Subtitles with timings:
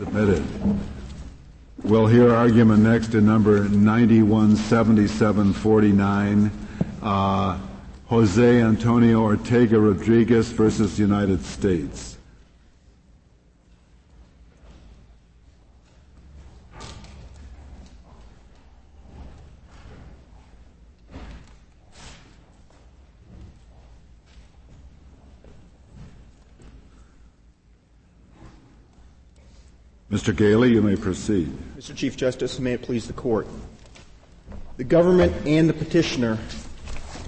[0.00, 0.42] Submitted.
[1.82, 6.50] We'll hear argument next in number 917749,
[7.02, 7.58] uh,
[8.06, 12.16] Jose Antonio Ortega Rodriguez versus United States.
[30.10, 30.34] Mr.
[30.34, 31.56] Galey, you may proceed.
[31.78, 31.94] Mr.
[31.94, 33.46] Chief Justice, may it please the court.
[34.76, 36.36] The government and the petitioner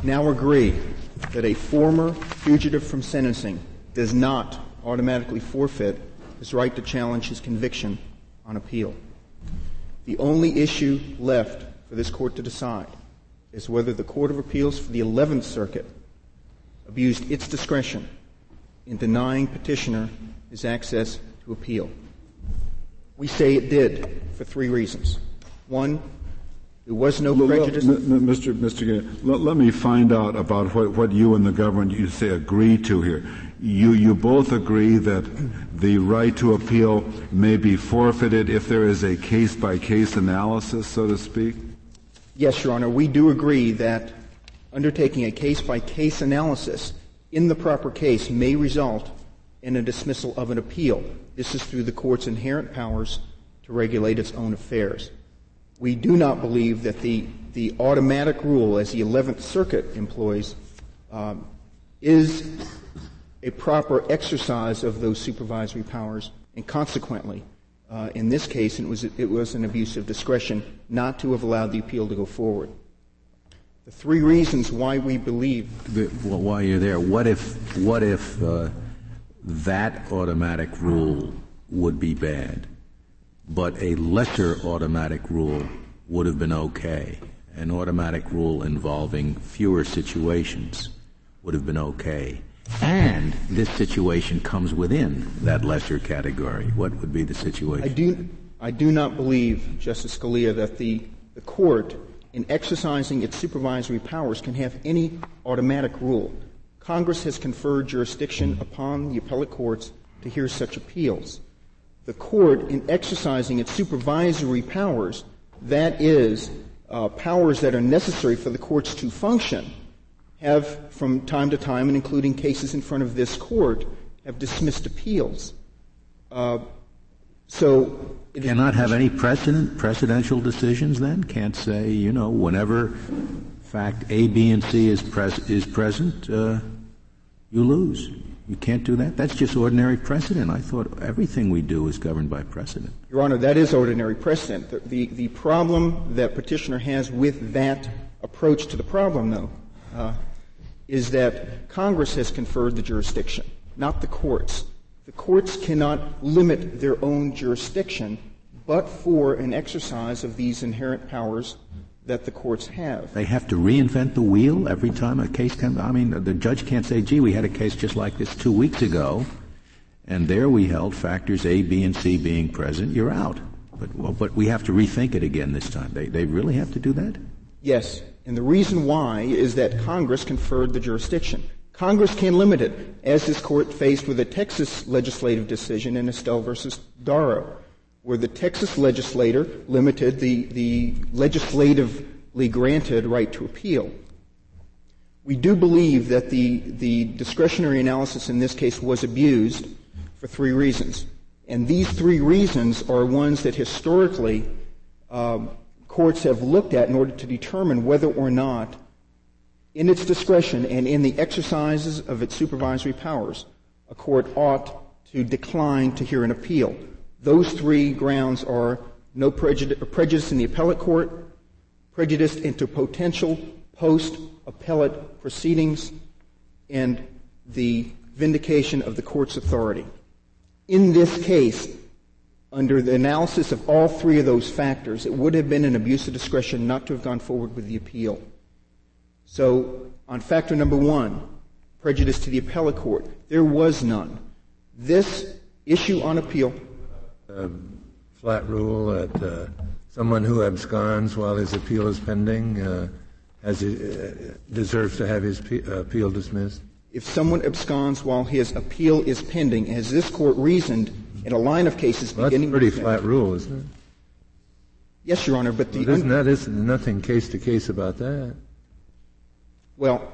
[0.02, 0.74] now agree
[1.30, 3.60] that a former fugitive from sentencing
[3.94, 6.00] does not automatically forfeit
[6.40, 7.98] his right to challenge his conviction
[8.44, 8.96] on appeal.
[10.06, 12.88] The only issue left for this court to decide
[13.52, 15.86] is whether the Court of Appeals for the 11th Circuit
[16.88, 18.08] abused its discretion
[18.86, 20.08] in denying petitioner
[20.50, 21.88] his access to appeal.
[23.16, 25.18] We say it did for three reasons.
[25.68, 26.02] One,
[26.86, 27.84] there was no prejudice.
[27.84, 28.52] Mr.
[28.52, 29.24] Mr.
[29.24, 32.76] Let, let, me find out about what, what you and the government you say agree
[32.78, 33.24] to here.
[33.60, 35.24] You you both agree that
[35.78, 40.88] the right to appeal may be forfeited if there is a case by case analysis,
[40.88, 41.54] so to speak.
[42.34, 42.88] Yes, Your Honor.
[42.88, 44.12] We do agree that
[44.72, 46.94] undertaking a case by case analysis
[47.30, 49.10] in the proper case may result
[49.62, 51.02] in a dismissal of an appeal.
[51.36, 53.20] This is through the court's inherent powers
[53.64, 55.10] to regulate its own affairs.
[55.78, 60.56] We do not believe that the, the automatic rule, as the 11th Circuit employs,
[61.10, 61.46] um,
[62.00, 62.66] is
[63.42, 67.42] a proper exercise of those supervisory powers, and consequently,
[67.90, 71.42] uh, in this case, it was, it was an abuse of discretion not to have
[71.42, 72.70] allowed the appeal to go forward.
[73.84, 75.68] The three reasons why we believe.
[76.24, 78.68] Well, while you're there, what if, what if uh,
[79.44, 81.32] that automatic rule
[81.70, 82.66] would be bad,
[83.48, 85.66] but a lesser automatic rule
[86.08, 87.18] would have been okay.
[87.54, 90.90] An automatic rule involving fewer situations
[91.42, 92.40] would have been okay.
[92.80, 96.66] And this situation comes within that lesser category.
[96.76, 97.84] What would be the situation?
[97.84, 98.28] I do,
[98.60, 101.02] I do not believe, Justice Scalia, that the,
[101.34, 101.96] the court,
[102.32, 106.32] in exercising its supervisory powers, can have any automatic rule.
[106.82, 111.40] Congress has conferred jurisdiction upon the appellate courts to hear such appeals.
[112.06, 115.22] The court, in exercising its supervisory powers,
[115.62, 116.50] that is,
[116.90, 119.72] uh, powers that are necessary for the courts to function,
[120.40, 123.84] have from time to time, and including cases in front of this court,
[124.24, 125.54] have dismissed appeals.
[126.32, 126.58] Uh,
[127.46, 130.98] so it cannot have any precedent, precedential decisions.
[130.98, 132.92] Then can't say, you know, whenever
[133.72, 136.60] fact A, B, and C is, pres- is present, uh,
[137.50, 138.10] you lose.
[138.46, 139.16] You can't do that?
[139.16, 140.50] That's just ordinary precedent.
[140.50, 142.92] I thought everything we do is governed by precedent.
[143.08, 144.68] Your Honor, that is ordinary precedent.
[144.68, 147.88] The, the, the problem that petitioner has with that
[148.22, 149.48] approach to the problem, though,
[149.96, 150.12] uh,
[150.86, 154.64] is that Congress has conferred the jurisdiction, not the courts.
[155.06, 158.18] The courts cannot limit their own jurisdiction
[158.66, 161.56] but for an exercise of these inherent powers
[162.06, 163.12] that the courts have.
[163.14, 165.78] They have to reinvent the wheel every time a case comes.
[165.78, 168.52] I mean, the judge can't say, "Gee, we had a case just like this two
[168.52, 169.24] weeks ago,
[170.06, 172.92] and there we held factors A, B, and C being present.
[172.92, 173.38] You're out."
[173.78, 175.90] But well, but we have to rethink it again this time.
[175.92, 177.16] They they really have to do that.
[177.60, 181.44] Yes, and the reason why is that Congress conferred the jurisdiction.
[181.72, 186.42] Congress can limit it, as this court faced with a Texas legislative decision in Estelle
[186.42, 187.61] versus Dorrough
[188.02, 193.92] where the Texas legislator limited the, the legislatively granted right to appeal.
[195.24, 199.68] We do believe that the, the discretionary analysis in this case was abused
[200.16, 201.06] for three reasons.
[201.46, 204.48] And these three reasons are ones that historically
[205.10, 205.50] um,
[205.86, 208.74] courts have looked at in order to determine whether or not,
[209.74, 213.46] in its discretion and in the exercises of its supervisory powers,
[213.90, 214.72] a court ought
[215.12, 216.74] to decline to hear an appeal.
[217.22, 218.80] Those three grounds are
[219.14, 221.28] no prejudice, prejudice in the appellate court,
[221.92, 223.38] prejudice into potential
[223.76, 225.92] post-appellate proceedings,
[226.68, 227.06] and
[227.46, 229.86] the vindication of the court's authority.
[230.68, 231.68] In this case,
[232.52, 236.06] under the analysis of all three of those factors, it would have been an abuse
[236.06, 238.20] of discretion not to have gone forward with the appeal.
[239.26, 241.28] So, on factor number one,
[241.80, 244.18] prejudice to the appellate court, there was none.
[244.76, 246.52] This issue on appeal
[248.14, 249.46] flat rule that uh,
[249.90, 252.88] someone who absconds while his appeal is pending uh,
[253.42, 256.62] has uh, deserves to have his appeal dismissed?
[256.92, 260.90] if someone absconds while his appeal is pending, as this court reasoned
[261.24, 262.50] in a line of cases well, beginning.
[262.50, 263.66] That's a pretty flat rule, isn't it?
[265.04, 265.84] Yes, Your Honor, but the.
[265.84, 268.34] Well, isn't that isn't nothing case to case about that?
[269.76, 270.12] Well,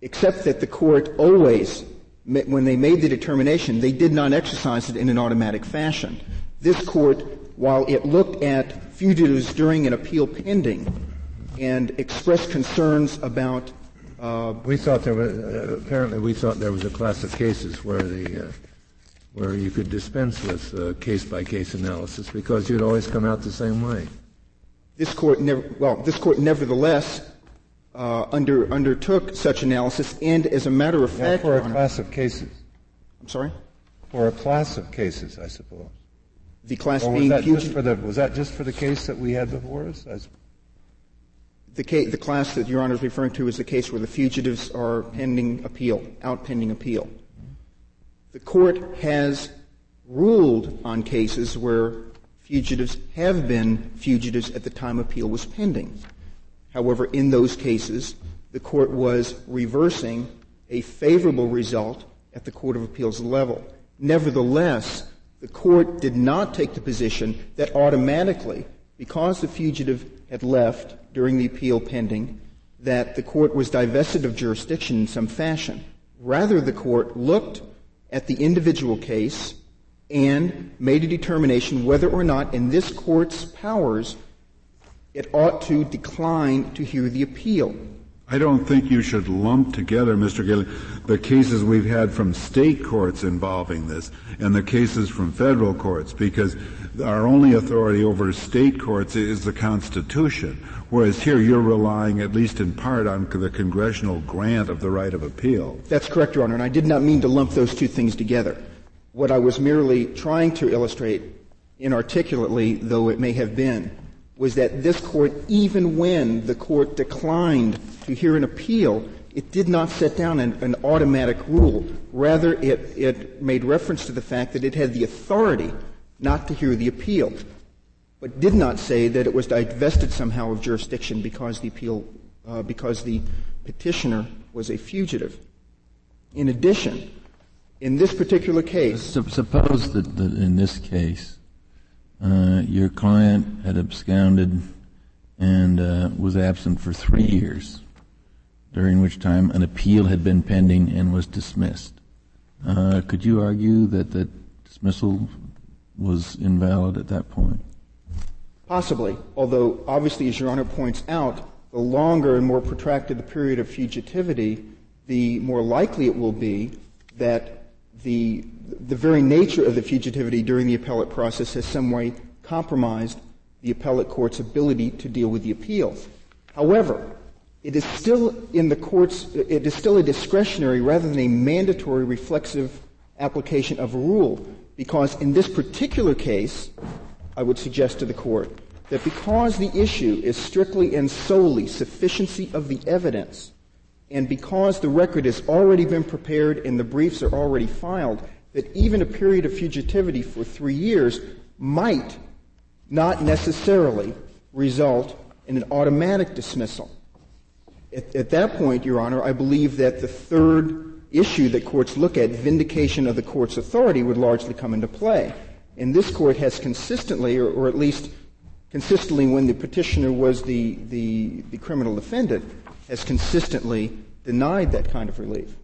[0.00, 1.84] except that the court always,
[2.24, 6.20] when they made the determination, they did not exercise it in an automatic fashion.
[6.64, 7.22] This court,
[7.56, 10.90] while it looked at fugitives during an appeal pending
[11.60, 13.70] and expressed concerns about
[14.18, 17.84] uh, we thought there was uh, apparently we thought there was a class of cases
[17.84, 18.52] where the uh,
[19.34, 23.52] where you could dispense with case by case analysis because you'd always come out the
[23.52, 24.08] same way.
[24.96, 27.30] This court never well this court nevertheless
[27.94, 32.10] uh, under, undertook such analysis, and as a matter of fact, for a class of
[32.10, 32.48] cases.
[33.20, 33.52] I'm sorry.
[34.08, 35.90] For a class of cases, I suppose.
[36.66, 39.06] The class or being was that just for the was that just for the case
[39.06, 40.06] that we had before us?
[41.74, 44.06] the, case, the class that Your Honor is referring to is the case where the
[44.06, 47.08] fugitives are pending appeal, out pending appeal.
[48.32, 49.50] The court has
[50.08, 51.94] ruled on cases where
[52.40, 55.98] fugitives have been fugitives at the time appeal was pending.
[56.72, 58.14] However, in those cases,
[58.52, 60.28] the court was reversing
[60.70, 63.64] a favorable result at the Court of Appeals level.
[63.98, 65.08] Nevertheless,
[65.44, 68.64] the court did not take the position that automatically,
[68.96, 72.40] because the fugitive had left during the appeal pending,
[72.80, 75.84] that the court was divested of jurisdiction in some fashion.
[76.18, 77.60] Rather, the court looked
[78.10, 79.52] at the individual case
[80.10, 84.16] and made a determination whether or not in this court's powers
[85.12, 87.76] it ought to decline to hear the appeal.
[88.26, 90.44] I don't think you should lump together, Mr.
[90.46, 90.66] Gilley,
[91.06, 96.14] the cases we've had from state courts involving this and the cases from federal courts
[96.14, 96.56] because
[97.04, 100.54] our only authority over state courts is the Constitution.
[100.88, 105.12] Whereas here you're relying, at least in part, on the congressional grant of the right
[105.12, 105.78] of appeal.
[105.88, 108.56] That's correct, Your Honor, and I did not mean to lump those two things together.
[109.12, 111.22] What I was merely trying to illustrate,
[111.78, 113.90] inarticulately though it may have been,
[114.36, 119.68] was that this court, even when the court declined to hear an appeal, it did
[119.68, 121.84] not set down an, an, automatic rule.
[122.12, 125.72] Rather, it, it made reference to the fact that it had the authority
[126.18, 127.32] not to hear the appeal,
[128.20, 132.04] but did not say that it was divested somehow of jurisdiction because the appeal,
[132.46, 133.20] uh, because the
[133.64, 135.38] petitioner was a fugitive.
[136.34, 137.12] In addition,
[137.80, 141.38] in this particular case, suppose that, that in this case
[142.22, 144.62] uh, your client had absconded
[145.38, 147.80] and uh, was absent for three years,
[148.72, 151.94] during which time an appeal had been pending and was dismissed.
[152.66, 154.28] Uh, could you argue that the
[154.64, 155.28] dismissal
[155.98, 157.60] was invalid at that point?
[158.66, 163.58] Possibly, although obviously, as Your Honor points out, the longer and more protracted the period
[163.58, 164.64] of fugitivity,
[165.06, 166.72] the more likely it will be
[167.18, 167.63] that
[168.04, 168.44] the
[168.86, 172.12] the very nature of the fugitivity during the appellate process has some way
[172.42, 173.18] compromised
[173.62, 175.96] the appellate court's ability to deal with the appeal.
[176.54, 177.16] However,
[177.62, 182.04] it is still in the court's, it is still a discretionary rather than a mandatory
[182.04, 182.78] reflexive
[183.18, 184.46] application of a rule
[184.76, 186.70] because in this particular case,
[187.36, 188.50] I would suggest to the court
[188.90, 193.52] that because the issue is strictly and solely sufficiency of the evidence,
[194.10, 198.22] and because the record has already been prepared and the briefs are already filed,
[198.52, 201.20] that even a period of fugitivity for three years
[201.58, 202.16] might
[202.90, 204.14] not necessarily
[204.52, 206.90] result in an automatic dismissal.
[207.94, 212.16] At, at, that point, Your Honor, I believe that the third issue that courts look
[212.16, 215.32] at, vindication of the court's authority, would largely come into play.
[215.76, 218.10] And this court has consistently, or, or at least
[218.70, 222.44] consistently when the petitioner was the, the, the criminal defendant,
[222.88, 225.54] has consistently denied that kind of relief.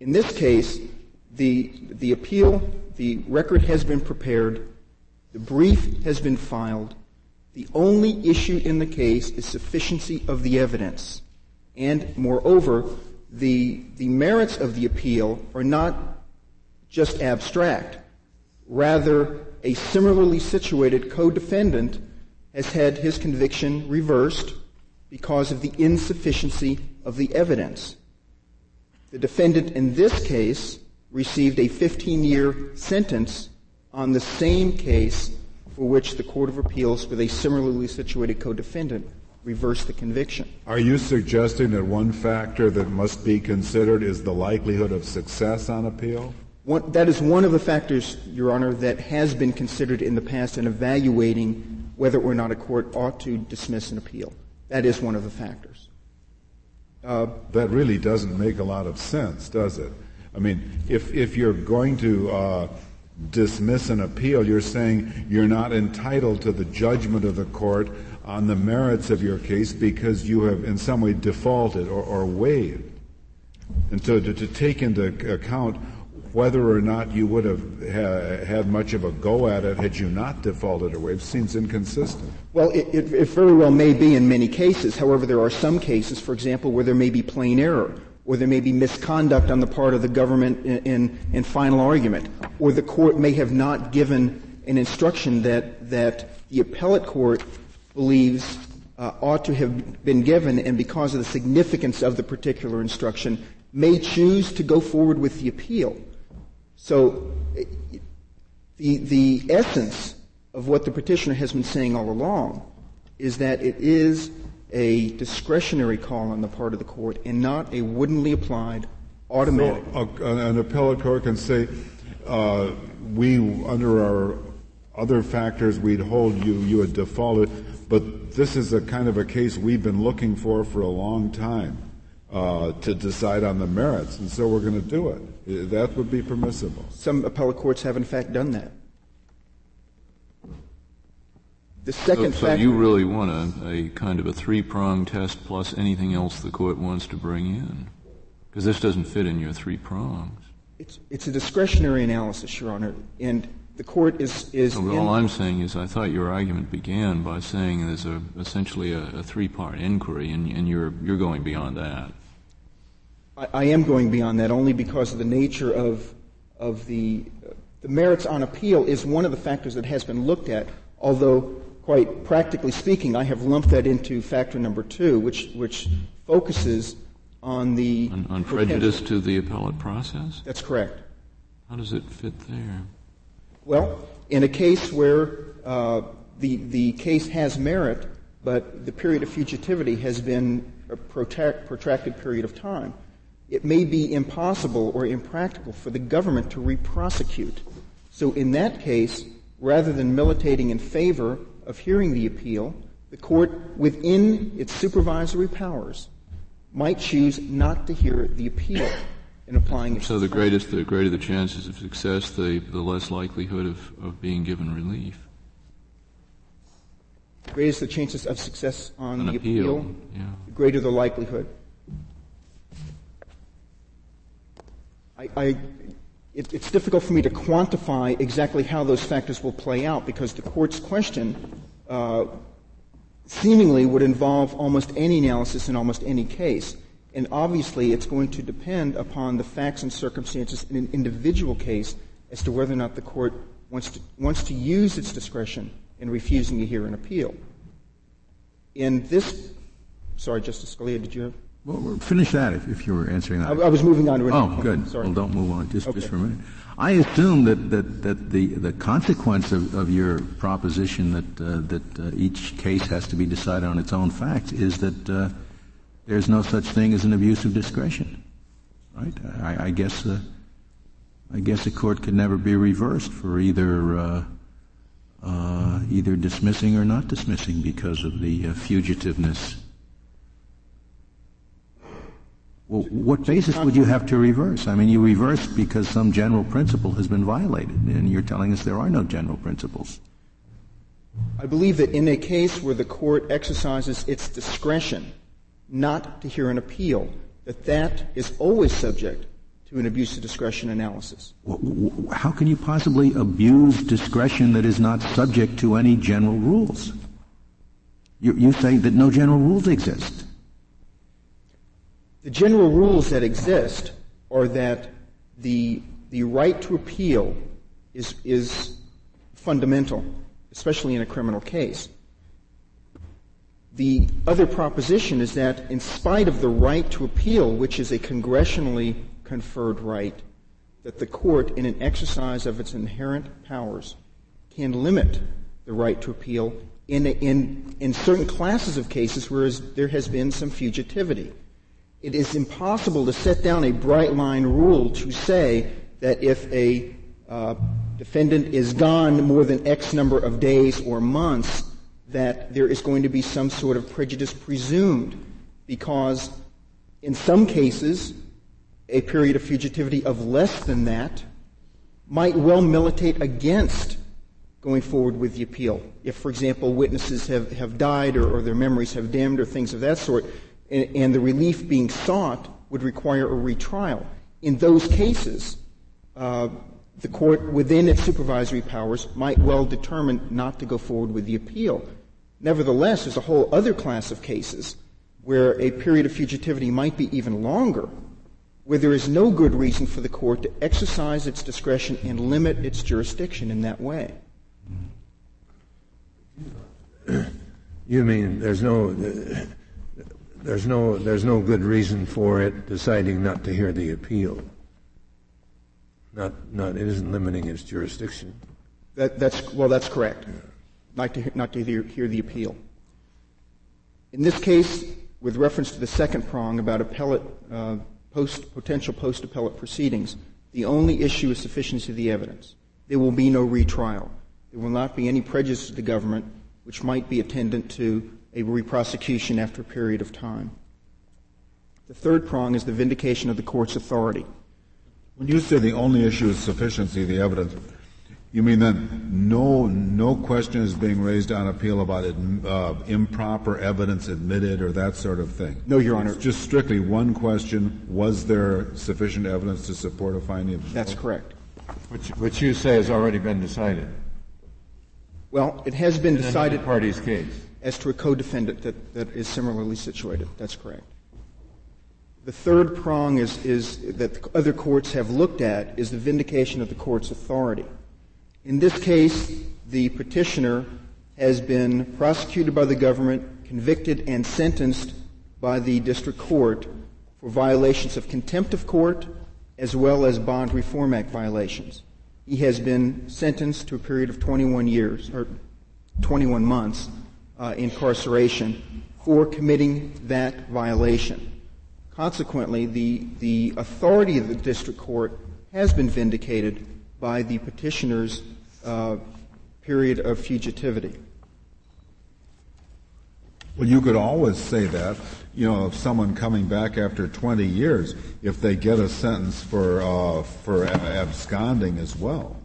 [0.00, 0.78] In this case,
[1.34, 4.68] the, the appeal, the record has been prepared,
[5.32, 6.94] the brief has been filed.
[7.54, 11.22] The only issue in the case is sufficiency of the evidence.
[11.76, 12.84] And moreover,
[13.30, 15.96] the, the merits of the appeal are not
[16.88, 17.98] just abstract.
[18.66, 21.98] Rather, a similarly situated co-defendant
[22.54, 24.54] has had his conviction reversed
[25.10, 27.96] because of the insufficiency of the evidence.
[29.10, 30.78] The defendant in this case
[31.10, 33.48] received a 15 year sentence
[33.92, 35.30] on the same case
[35.74, 39.06] for which the Court of Appeals, with a similarly situated co defendant,
[39.44, 40.48] reversed the conviction.
[40.66, 45.68] Are you suggesting that one factor that must be considered is the likelihood of success
[45.68, 46.34] on appeal?
[46.64, 50.20] One, that is one of the factors, Your Honor, that has been considered in the
[50.20, 54.32] past in evaluating whether or not a court ought to dismiss an appeal.
[54.68, 55.88] That is one of the factors.
[57.04, 59.92] uh, that really doesn't make a lot of sense, does it?
[60.34, 62.68] I mean, if, if you're going to uh,
[63.30, 67.88] dismiss an appeal, you're saying you're not entitled to the judgment of the court
[68.24, 72.26] on the merits of your case because you have in some way defaulted or, or
[72.26, 72.92] waived.
[73.90, 75.76] And so to, to, take into account
[76.36, 79.96] whether or not you would have ha- had much of a go at it had
[79.96, 82.30] you not defaulted or seems inconsistent.
[82.52, 84.98] Well, it, it, it very well may be in many cases.
[84.98, 88.46] However, there are some cases, for example, where there may be plain error or there
[88.46, 92.28] may be misconduct on the part of the government in, in, in, final argument,
[92.58, 97.42] or the court may have not given an instruction that, that the appellate court
[97.94, 98.58] believes
[98.98, 103.42] uh, ought to have been given, and because of the significance of the particular instruction,
[103.72, 105.96] may choose to go forward with the appeal.
[106.86, 107.32] So,
[108.76, 110.14] the, the essence
[110.54, 112.64] of what the petitioner has been saying all along
[113.18, 114.30] is that it is
[114.70, 118.86] a discretionary call on the part of the court and not a woodenly applied
[119.30, 119.82] automatic.
[119.92, 121.66] So a, an appellate court can say,
[122.24, 122.70] uh,
[123.14, 124.38] we, under our
[124.96, 127.50] other factors, we'd hold you, you had defaulted,
[127.88, 131.32] but this is a kind of a case we've been looking for for a long
[131.32, 131.78] time
[132.30, 135.20] uh, to decide on the merits, and so we're going to do it.
[135.46, 136.84] That would be permissible.
[136.90, 138.72] Some appellate courts have, in fact, done that.
[141.84, 145.44] The second so, so factor, you really want a, a kind of a three-prong test
[145.44, 147.86] plus anything else the court wants to bring in,
[148.50, 150.40] because this doesn't fit in your three prongs.
[150.80, 154.72] It's, it's a discretionary analysis, Your Honor, and the court is is.
[154.72, 158.92] So all I'm saying is, I thought your argument began by saying there's a, essentially
[158.92, 162.10] a, a three-part inquiry, and, and, you're you're going beyond that.
[163.36, 166.12] I, I, am going beyond that only because of the nature of
[166.58, 167.52] of the uh,
[167.82, 170.66] the merits on appeal is one of the factors that has been looked at,
[170.98, 175.88] although quite practically speaking, I have lumped that into factor number two, which, which
[176.26, 176.96] focuses
[177.44, 178.10] on the.
[178.12, 180.42] On, on prejudice to the appellate process?
[180.44, 180.98] That's correct.
[181.70, 182.82] How does it fit there?
[183.64, 186.02] Well, in a case where uh,
[186.40, 188.08] the, the case has merit,
[188.42, 192.92] but the period of fugitivity has been a protract, protracted period of time,
[193.48, 197.60] it may be impossible or impractical for the government to re-prosecute.
[198.10, 199.24] So in that case,
[199.60, 202.74] rather than militating in favor of hearing the appeal,
[203.10, 206.08] the court, within its supervisory powers,
[206.72, 208.90] might choose not to hear the appeal
[209.46, 213.66] in applying So the greatest, the greater the chances of success, the, the less likelihood
[213.66, 215.18] of, of being given relief.
[217.44, 220.22] The greatest the chances of success on An the appeal, appeal, yeah.
[220.46, 221.46] the greater the likelihood.
[225.18, 225.56] I, I
[226.34, 230.34] it, it's difficult for me to quantify exactly how those factors will play out because
[230.34, 232.26] the court's question uh,
[233.26, 236.76] seemingly would involve almost any analysis in almost any case.
[237.14, 241.96] And obviously, it's going to depend upon the facts and circumstances in an individual case
[242.30, 243.32] as to whether or not the court
[243.70, 247.34] wants to, wants to use its discretion in refusing to hear an appeal.
[248.74, 249.52] In this,
[250.16, 251.34] sorry, Justice Scalia, did you have?
[251.66, 253.48] Well, finish that if, if you were answering that.
[253.48, 254.88] I, I was moving on to Oh, good.
[254.88, 255.06] Sorry.
[255.06, 255.98] Well, don't move on just, okay.
[255.98, 256.38] just for a minute.
[256.78, 261.98] I assume that, that, that the, the consequence of, of your proposition that, uh, that
[261.98, 265.28] uh, each case has to be decided on its own facts is that uh,
[266.06, 268.22] there's no such thing as an abuse of discretion.
[268.94, 269.14] Right?
[269.40, 270.20] I, I guess uh,
[271.34, 274.24] I guess a court could never be reversed for either uh,
[275.22, 279.56] uh, either dismissing or not dismissing because of the fugitiveness
[282.68, 284.66] well, what basis would you have to reverse?
[284.66, 288.64] I mean, you reverse because some general principle has been violated, and you're telling us
[288.64, 290.00] there are no general principles.
[291.38, 295.12] I believe that in a case where the court exercises its discretion
[295.68, 297.08] not to hear an appeal,
[297.44, 299.26] that that is always subject
[299.66, 301.34] to an abuse of discretion analysis.
[302.12, 306.92] How can you possibly abuse discretion that is not subject to any general rules?
[308.20, 310.24] You, you say that no general rules exist.
[312.26, 313.92] The general rules that exist
[314.32, 314.88] are that
[315.38, 315.80] the,
[316.10, 317.36] the right to appeal
[317.94, 318.78] is, is
[319.36, 320.04] fundamental,
[320.50, 321.88] especially in a criminal case.
[323.76, 327.98] The other proposition is that in spite of the right to appeal, which is a
[328.00, 330.20] congressionally conferred right,
[330.82, 333.94] that the court, in an exercise of its inherent powers,
[334.50, 335.20] can limit
[335.64, 336.54] the right to appeal
[336.88, 341.32] in, in, in certain classes of cases where there has been some fugitivity
[342.06, 346.94] it is impossible to set down a bright line rule to say that if a
[347.28, 347.56] uh,
[347.96, 351.64] defendant is gone more than X number of days or months,
[352.06, 355.20] that there is going to be some sort of prejudice presumed
[355.66, 356.30] because
[357.02, 358.14] In some cases,
[358.88, 361.24] a period of fugitivity of less than that
[362.08, 363.98] might well militate against
[364.60, 365.80] going forward with the appeal.
[366.02, 369.74] If, for example, witnesses have, have died or, or their memories have dimmed or things
[369.74, 370.24] of that sort,
[370.70, 374.06] and, the relief being sought would require a retrial.
[374.42, 375.56] In those cases,
[376.16, 376.48] uh,
[376.98, 381.34] the court, within its supervisory powers, might well determine not to go forward with the
[381.34, 381.86] appeal.
[382.40, 384.76] Nevertheless, there's a whole other class of cases
[385.22, 387.88] where a period of fugitivity might be even longer,
[388.64, 392.64] where there is no good reason for the court to exercise its discretion and limit
[392.64, 394.14] its jurisdiction in that way.
[397.88, 398.94] You mean there's no
[400.46, 404.40] there's no there's no good reason for it deciding not to hear the appeal.
[406.12, 408.32] Not not it isn't limiting its jurisdiction.
[408.94, 410.26] That, that's well, that's correct.
[410.94, 412.56] Not to not to hear, hear the appeal.
[414.12, 414.84] In this case,
[415.20, 417.22] with reference to the second prong about appellate
[417.52, 417.76] uh,
[418.12, 420.16] post potential post appellate proceedings,
[420.52, 422.54] the only issue is sufficiency of the evidence.
[422.86, 424.10] There will be no retrial.
[424.52, 426.24] There will not be any prejudice to the government
[426.62, 430.50] which might be attendant to a re-prosecution after a period of time.
[431.88, 434.26] The third prong is the vindication of the court's authority.
[435.16, 437.56] When you say the only issue is sufficiency of the evidence,
[438.32, 442.14] you mean that no no question is being raised on appeal about it,
[442.44, 445.56] uh, improper evidence admitted or that sort of thing?
[445.66, 446.12] No, Your Honor.
[446.12, 450.92] It's just strictly one question: Was there sufficient evidence to support a finding of That's
[450.92, 451.32] correct.
[451.88, 453.88] Which, which you say has already been decided.
[455.30, 459.26] Well, it has been in decided party's case as to a co-defendant that, that is
[459.26, 460.28] similarly situated.
[460.38, 460.84] That's correct.
[462.24, 466.68] The third prong is, is that other courts have looked at is the vindication of
[466.68, 467.64] the court's authority.
[468.44, 469.32] In this case,
[469.68, 470.64] the petitioner
[471.18, 474.92] has been prosecuted by the government, convicted, and sentenced
[475.40, 476.66] by the district court
[477.20, 479.06] for violations of contempt of court
[479.58, 481.82] as well as Bond Reform Act violations.
[482.26, 485.26] He has been sentenced to a period of 21 years, or
[486.02, 486.88] 21 months,
[487.38, 491.40] uh, incarceration for committing that violation.
[491.94, 495.18] Consequently, the, the authority of the district court
[495.52, 496.66] has been vindicated
[497.00, 498.22] by the petitioner's
[498.64, 498.96] uh,
[499.62, 500.98] period of fugitivity.
[503.56, 504.96] Well, you could always say that,
[505.34, 509.80] you know, of someone coming back after 20 years, if they get a sentence for
[509.80, 512.36] uh, for absconding as well.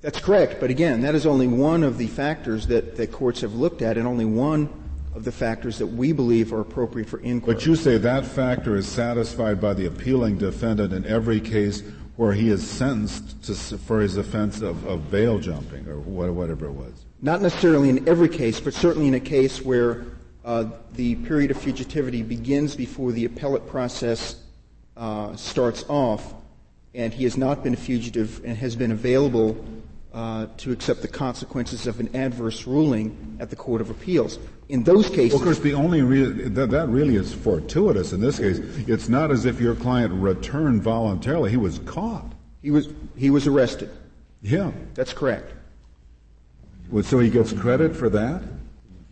[0.00, 3.54] That's correct, but again, that is only one of the factors that, that courts have
[3.54, 4.68] looked at, and only one
[5.12, 7.56] of the factors that we believe are appropriate for inquiry.
[7.56, 11.82] But you say that factor is satisfied by the appealing defendant in every case
[12.14, 16.72] where he is sentenced to, for his offense of, of bail jumping or whatever it
[16.72, 17.04] was.
[17.20, 20.04] Not necessarily in every case, but certainly in a case where
[20.44, 24.42] uh, the period of fugitivity begins before the appellate process
[24.96, 26.34] uh, starts off,
[26.94, 29.56] and he has not been a fugitive and has been available
[30.18, 34.40] uh, to accept the consequences of an adverse ruling at the Court of Appeals.
[34.68, 38.20] In those cases, well, of course, the only re- that, that really is fortuitous in
[38.20, 38.58] this case.
[38.88, 42.32] It's not as if your client returned voluntarily; he was caught.
[42.62, 43.90] He was he was arrested.
[44.42, 45.52] Yeah, that's correct.
[46.90, 48.42] Well, so he gets credit for that.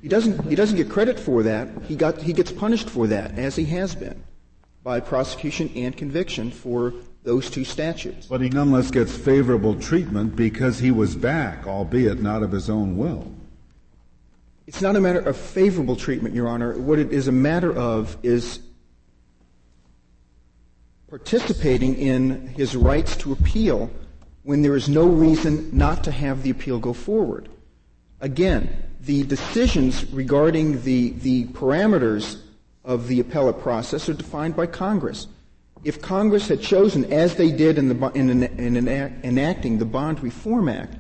[0.03, 1.69] He doesn't, he doesn't get credit for that.
[1.85, 4.23] He, got, he gets punished for that, as he has been,
[4.83, 6.95] by prosecution and conviction for
[7.27, 8.29] those two statutes.
[8.29, 12.97] But he nonetheless gets favorable treatment because he was back, albeit not of his own
[12.97, 13.31] will.
[14.69, 16.79] It's not a matter of favorable treatment, Your Honor.
[16.79, 18.61] What it is a matter of is
[21.09, 23.91] participating in his rights to appeal
[24.45, 27.49] when there is no reason not to have the appeal go forward.
[28.21, 32.41] Again, the decisions regarding the, the parameters
[32.85, 35.27] of the appellate process are defined by Congress.
[35.87, 38.89] If Congress had chosen, as they did in, the, in, in, in
[39.23, 40.97] enacting the Bond Reform Act,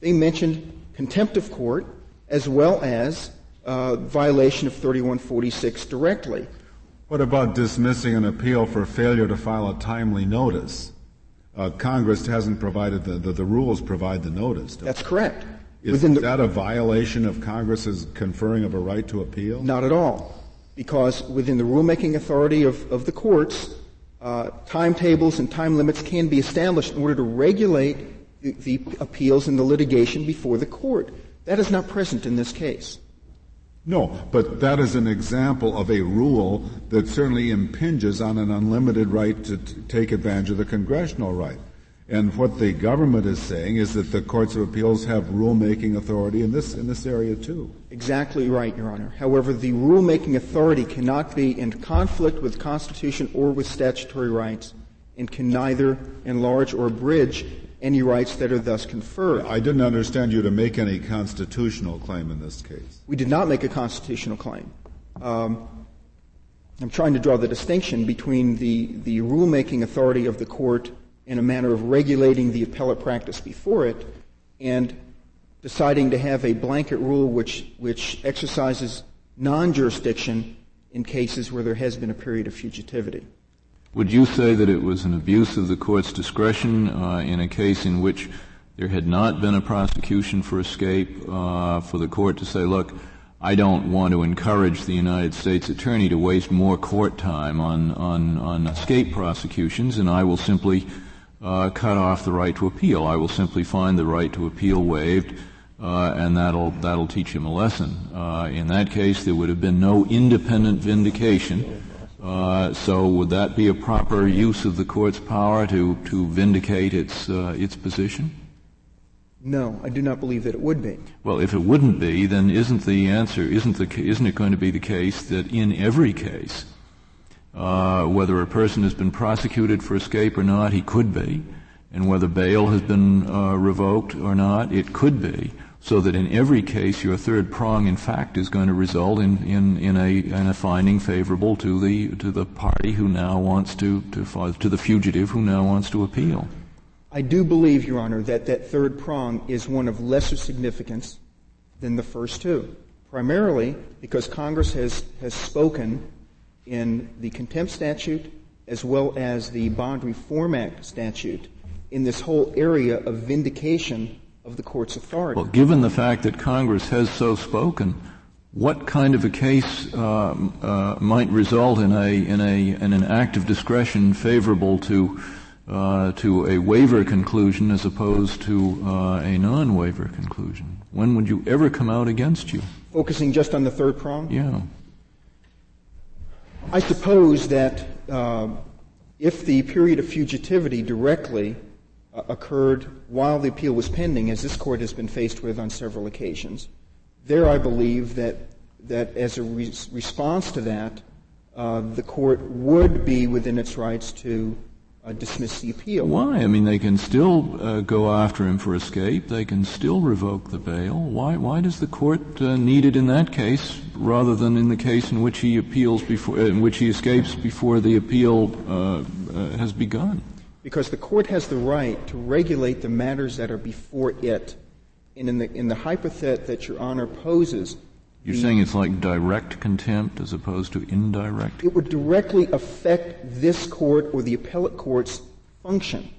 [0.00, 1.84] they mentioned contempt of court
[2.26, 3.32] as well as
[3.66, 6.46] uh, violation of 3146 directly.
[7.08, 10.92] What about dismissing an appeal for failure to file a timely notice?
[11.54, 14.74] Uh, Congress hasn't provided the, the, the, rules provide the notice.
[14.76, 15.44] That's correct.
[15.82, 19.62] Is the, that a violation of Congress's conferring of a right to appeal?
[19.62, 20.42] Not at all.
[20.76, 23.74] Because within the rulemaking authority of, of the courts,
[24.20, 27.96] uh, timetables and time limits can be established in order to regulate
[28.42, 31.12] the, the appeals and the litigation before the court.
[31.44, 32.98] That is not present in this case.
[33.86, 36.58] No, but that is an example of a rule
[36.90, 41.58] that certainly impinges on an unlimited right to t- take advantage of the congressional right.
[42.10, 46.42] And what the government is saying is that the courts of appeals have rulemaking authority
[46.42, 47.72] in this in this area too.
[47.92, 49.14] Exactly right, Your Honor.
[49.16, 54.74] However, the rulemaking authority cannot be in conflict with Constitution or with statutory rights,
[55.16, 57.46] and can neither enlarge or abridge
[57.80, 59.46] any rights that are thus conferred.
[59.46, 63.02] I didn't understand you to make any constitutional claim in this case.
[63.06, 64.72] We did not make a constitutional claim.
[65.22, 65.86] Um,
[66.80, 70.90] I'm trying to draw the distinction between the, the rulemaking authority of the court
[71.30, 74.04] in a manner of regulating the appellate practice before it
[74.58, 74.98] and
[75.62, 79.04] deciding to have a blanket rule which, which exercises
[79.36, 80.56] non-jurisdiction
[80.90, 83.22] in cases where there has been a period of fugitivity.
[83.94, 87.46] Would you say that it was an abuse of the court's discretion uh, in a
[87.46, 88.28] case in which
[88.76, 92.92] there had not been a prosecution for escape uh, for the court to say, look,
[93.40, 97.92] I don't want to encourage the United States attorney to waste more court time on,
[97.92, 100.88] on, on escape prosecutions, and I will simply
[101.42, 103.04] uh, cut off the right to appeal.
[103.04, 105.38] I will simply find the right to appeal waived,
[105.80, 107.96] uh, and that'll that'll teach him a lesson.
[108.14, 111.82] Uh, in that case, there would have been no independent vindication.
[112.22, 116.92] Uh, so, would that be a proper use of the court's power to to vindicate
[116.92, 118.30] its uh, its position?
[119.42, 120.98] No, I do not believe that it would be.
[121.24, 124.58] Well, if it wouldn't be, then isn't the answer isn't the isn't it going to
[124.58, 126.66] be the case that in every case
[127.54, 131.42] uh, whether a person has been prosecuted for escape or not, he could be.
[131.92, 135.52] And whether bail has been uh, revoked or not, it could be.
[135.80, 139.42] So that in every case, your third prong, in fact, is going to result in,
[139.44, 143.74] in, in, a, in a finding favorable to the, to the party who now wants
[143.76, 146.46] to, to, to the fugitive who now wants to appeal.
[147.10, 151.18] I do believe, Your Honor, that that third prong is one of lesser significance
[151.80, 152.76] than the first two.
[153.10, 156.06] Primarily because Congress has, has spoken
[156.66, 158.32] in the contempt statute
[158.68, 161.48] as well as the Bond Reform Act statute
[161.90, 165.40] in this whole area of vindication of the court's authority.
[165.40, 168.00] Well, given the fact that Congress has so spoken,
[168.52, 173.04] what kind of a case uh, uh, might result in a in a in an
[173.04, 175.20] act of discretion favorable to
[175.68, 180.80] uh, to a waiver conclusion as opposed to uh, a non-waiver conclusion?
[180.92, 182.62] When would you ever come out against you?
[182.92, 184.30] Focusing just on the third prong.
[184.30, 184.60] Yeah.
[186.72, 188.48] I suppose that uh,
[189.18, 191.56] if the period of fugitivity directly
[192.14, 195.68] uh, occurred while the appeal was pending, as this court has been faced with on
[195.70, 196.68] several occasions,
[197.26, 198.36] there I believe that
[198.84, 201.02] that as a re- response to that,
[201.56, 204.56] uh, the court would be within its rights to
[205.04, 206.06] uh, dismiss the appeal.
[206.06, 206.38] Why?
[206.38, 209.28] I mean, they can still uh, go after him for escape.
[209.28, 210.94] They can still revoke the bail.
[210.94, 211.36] Why?
[211.36, 215.10] Why does the court uh, need it in that case rather than in the case
[215.10, 218.98] in which he appeals before, in which he escapes before the appeal uh,
[219.34, 220.22] uh, has begun?
[220.62, 224.56] Because the court has the right to regulate the matters that are before it.
[225.16, 227.76] And in the in the hypothet that Your Honor poses,
[228.24, 231.64] you're saying it's like direct contempt as opposed to indirect?
[231.64, 235.22] It would directly affect this court or the appellate court's
[235.62, 236.10] function.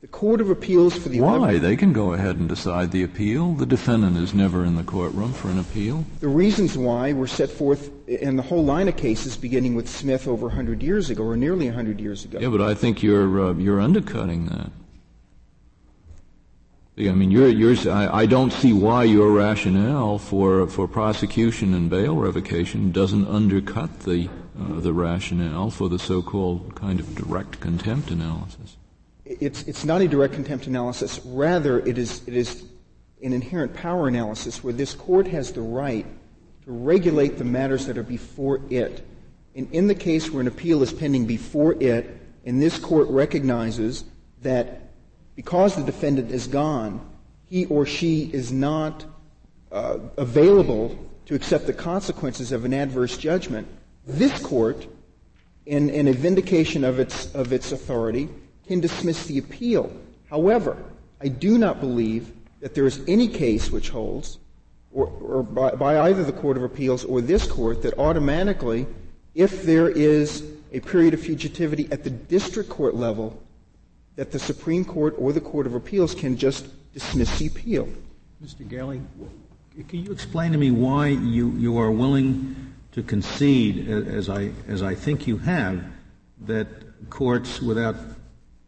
[0.00, 1.58] The Court of Appeals for the Why?
[1.58, 3.54] They can go ahead and decide the appeal.
[3.54, 6.04] The defendant is never in the courtroom for an appeal.
[6.20, 10.28] The reasons why were set forth in the whole line of cases beginning with Smith
[10.28, 12.38] over 100 years ago or nearly 100 years ago.
[12.38, 14.70] Yeah, but I think you're, uh, you're undercutting that.
[16.98, 21.88] I mean, you're, you're, I, I don't see why your rationale for, for prosecution and
[21.88, 24.28] bail revocation doesn't undercut the,
[24.60, 28.76] uh, the rationale for the so-called kind of direct contempt analysis.
[29.24, 31.20] It's, it's not a direct contempt analysis.
[31.24, 32.64] Rather, it is, it is
[33.22, 36.06] an inherent power analysis where this court has the right
[36.64, 39.06] to regulate the matters that are before it.
[39.54, 44.04] And in the case where an appeal is pending before it, and this court recognizes
[44.42, 44.87] that
[45.38, 47.00] because the defendant is gone,
[47.46, 49.04] he or she is not
[49.70, 53.68] uh, available to accept the consequences of an adverse judgment,
[54.04, 54.88] this court,
[55.64, 58.28] in, in a vindication of its, of its authority,
[58.66, 59.92] can dismiss the appeal.
[60.28, 60.76] However,
[61.20, 64.38] I do not believe that there is any case which holds,
[64.90, 68.88] or, or by, by either the Court of Appeals or this court, that automatically,
[69.36, 73.40] if there is a period of fugitivity at the district court level,
[74.18, 77.88] that the Supreme Court or the Court of Appeals can just dismiss the appeal.
[78.44, 78.68] Mr.
[78.68, 79.00] Galey,
[79.86, 84.82] can you explain to me why you, you are willing to concede, as I, as
[84.82, 85.84] I think you have,
[86.46, 86.66] that
[87.10, 87.94] courts without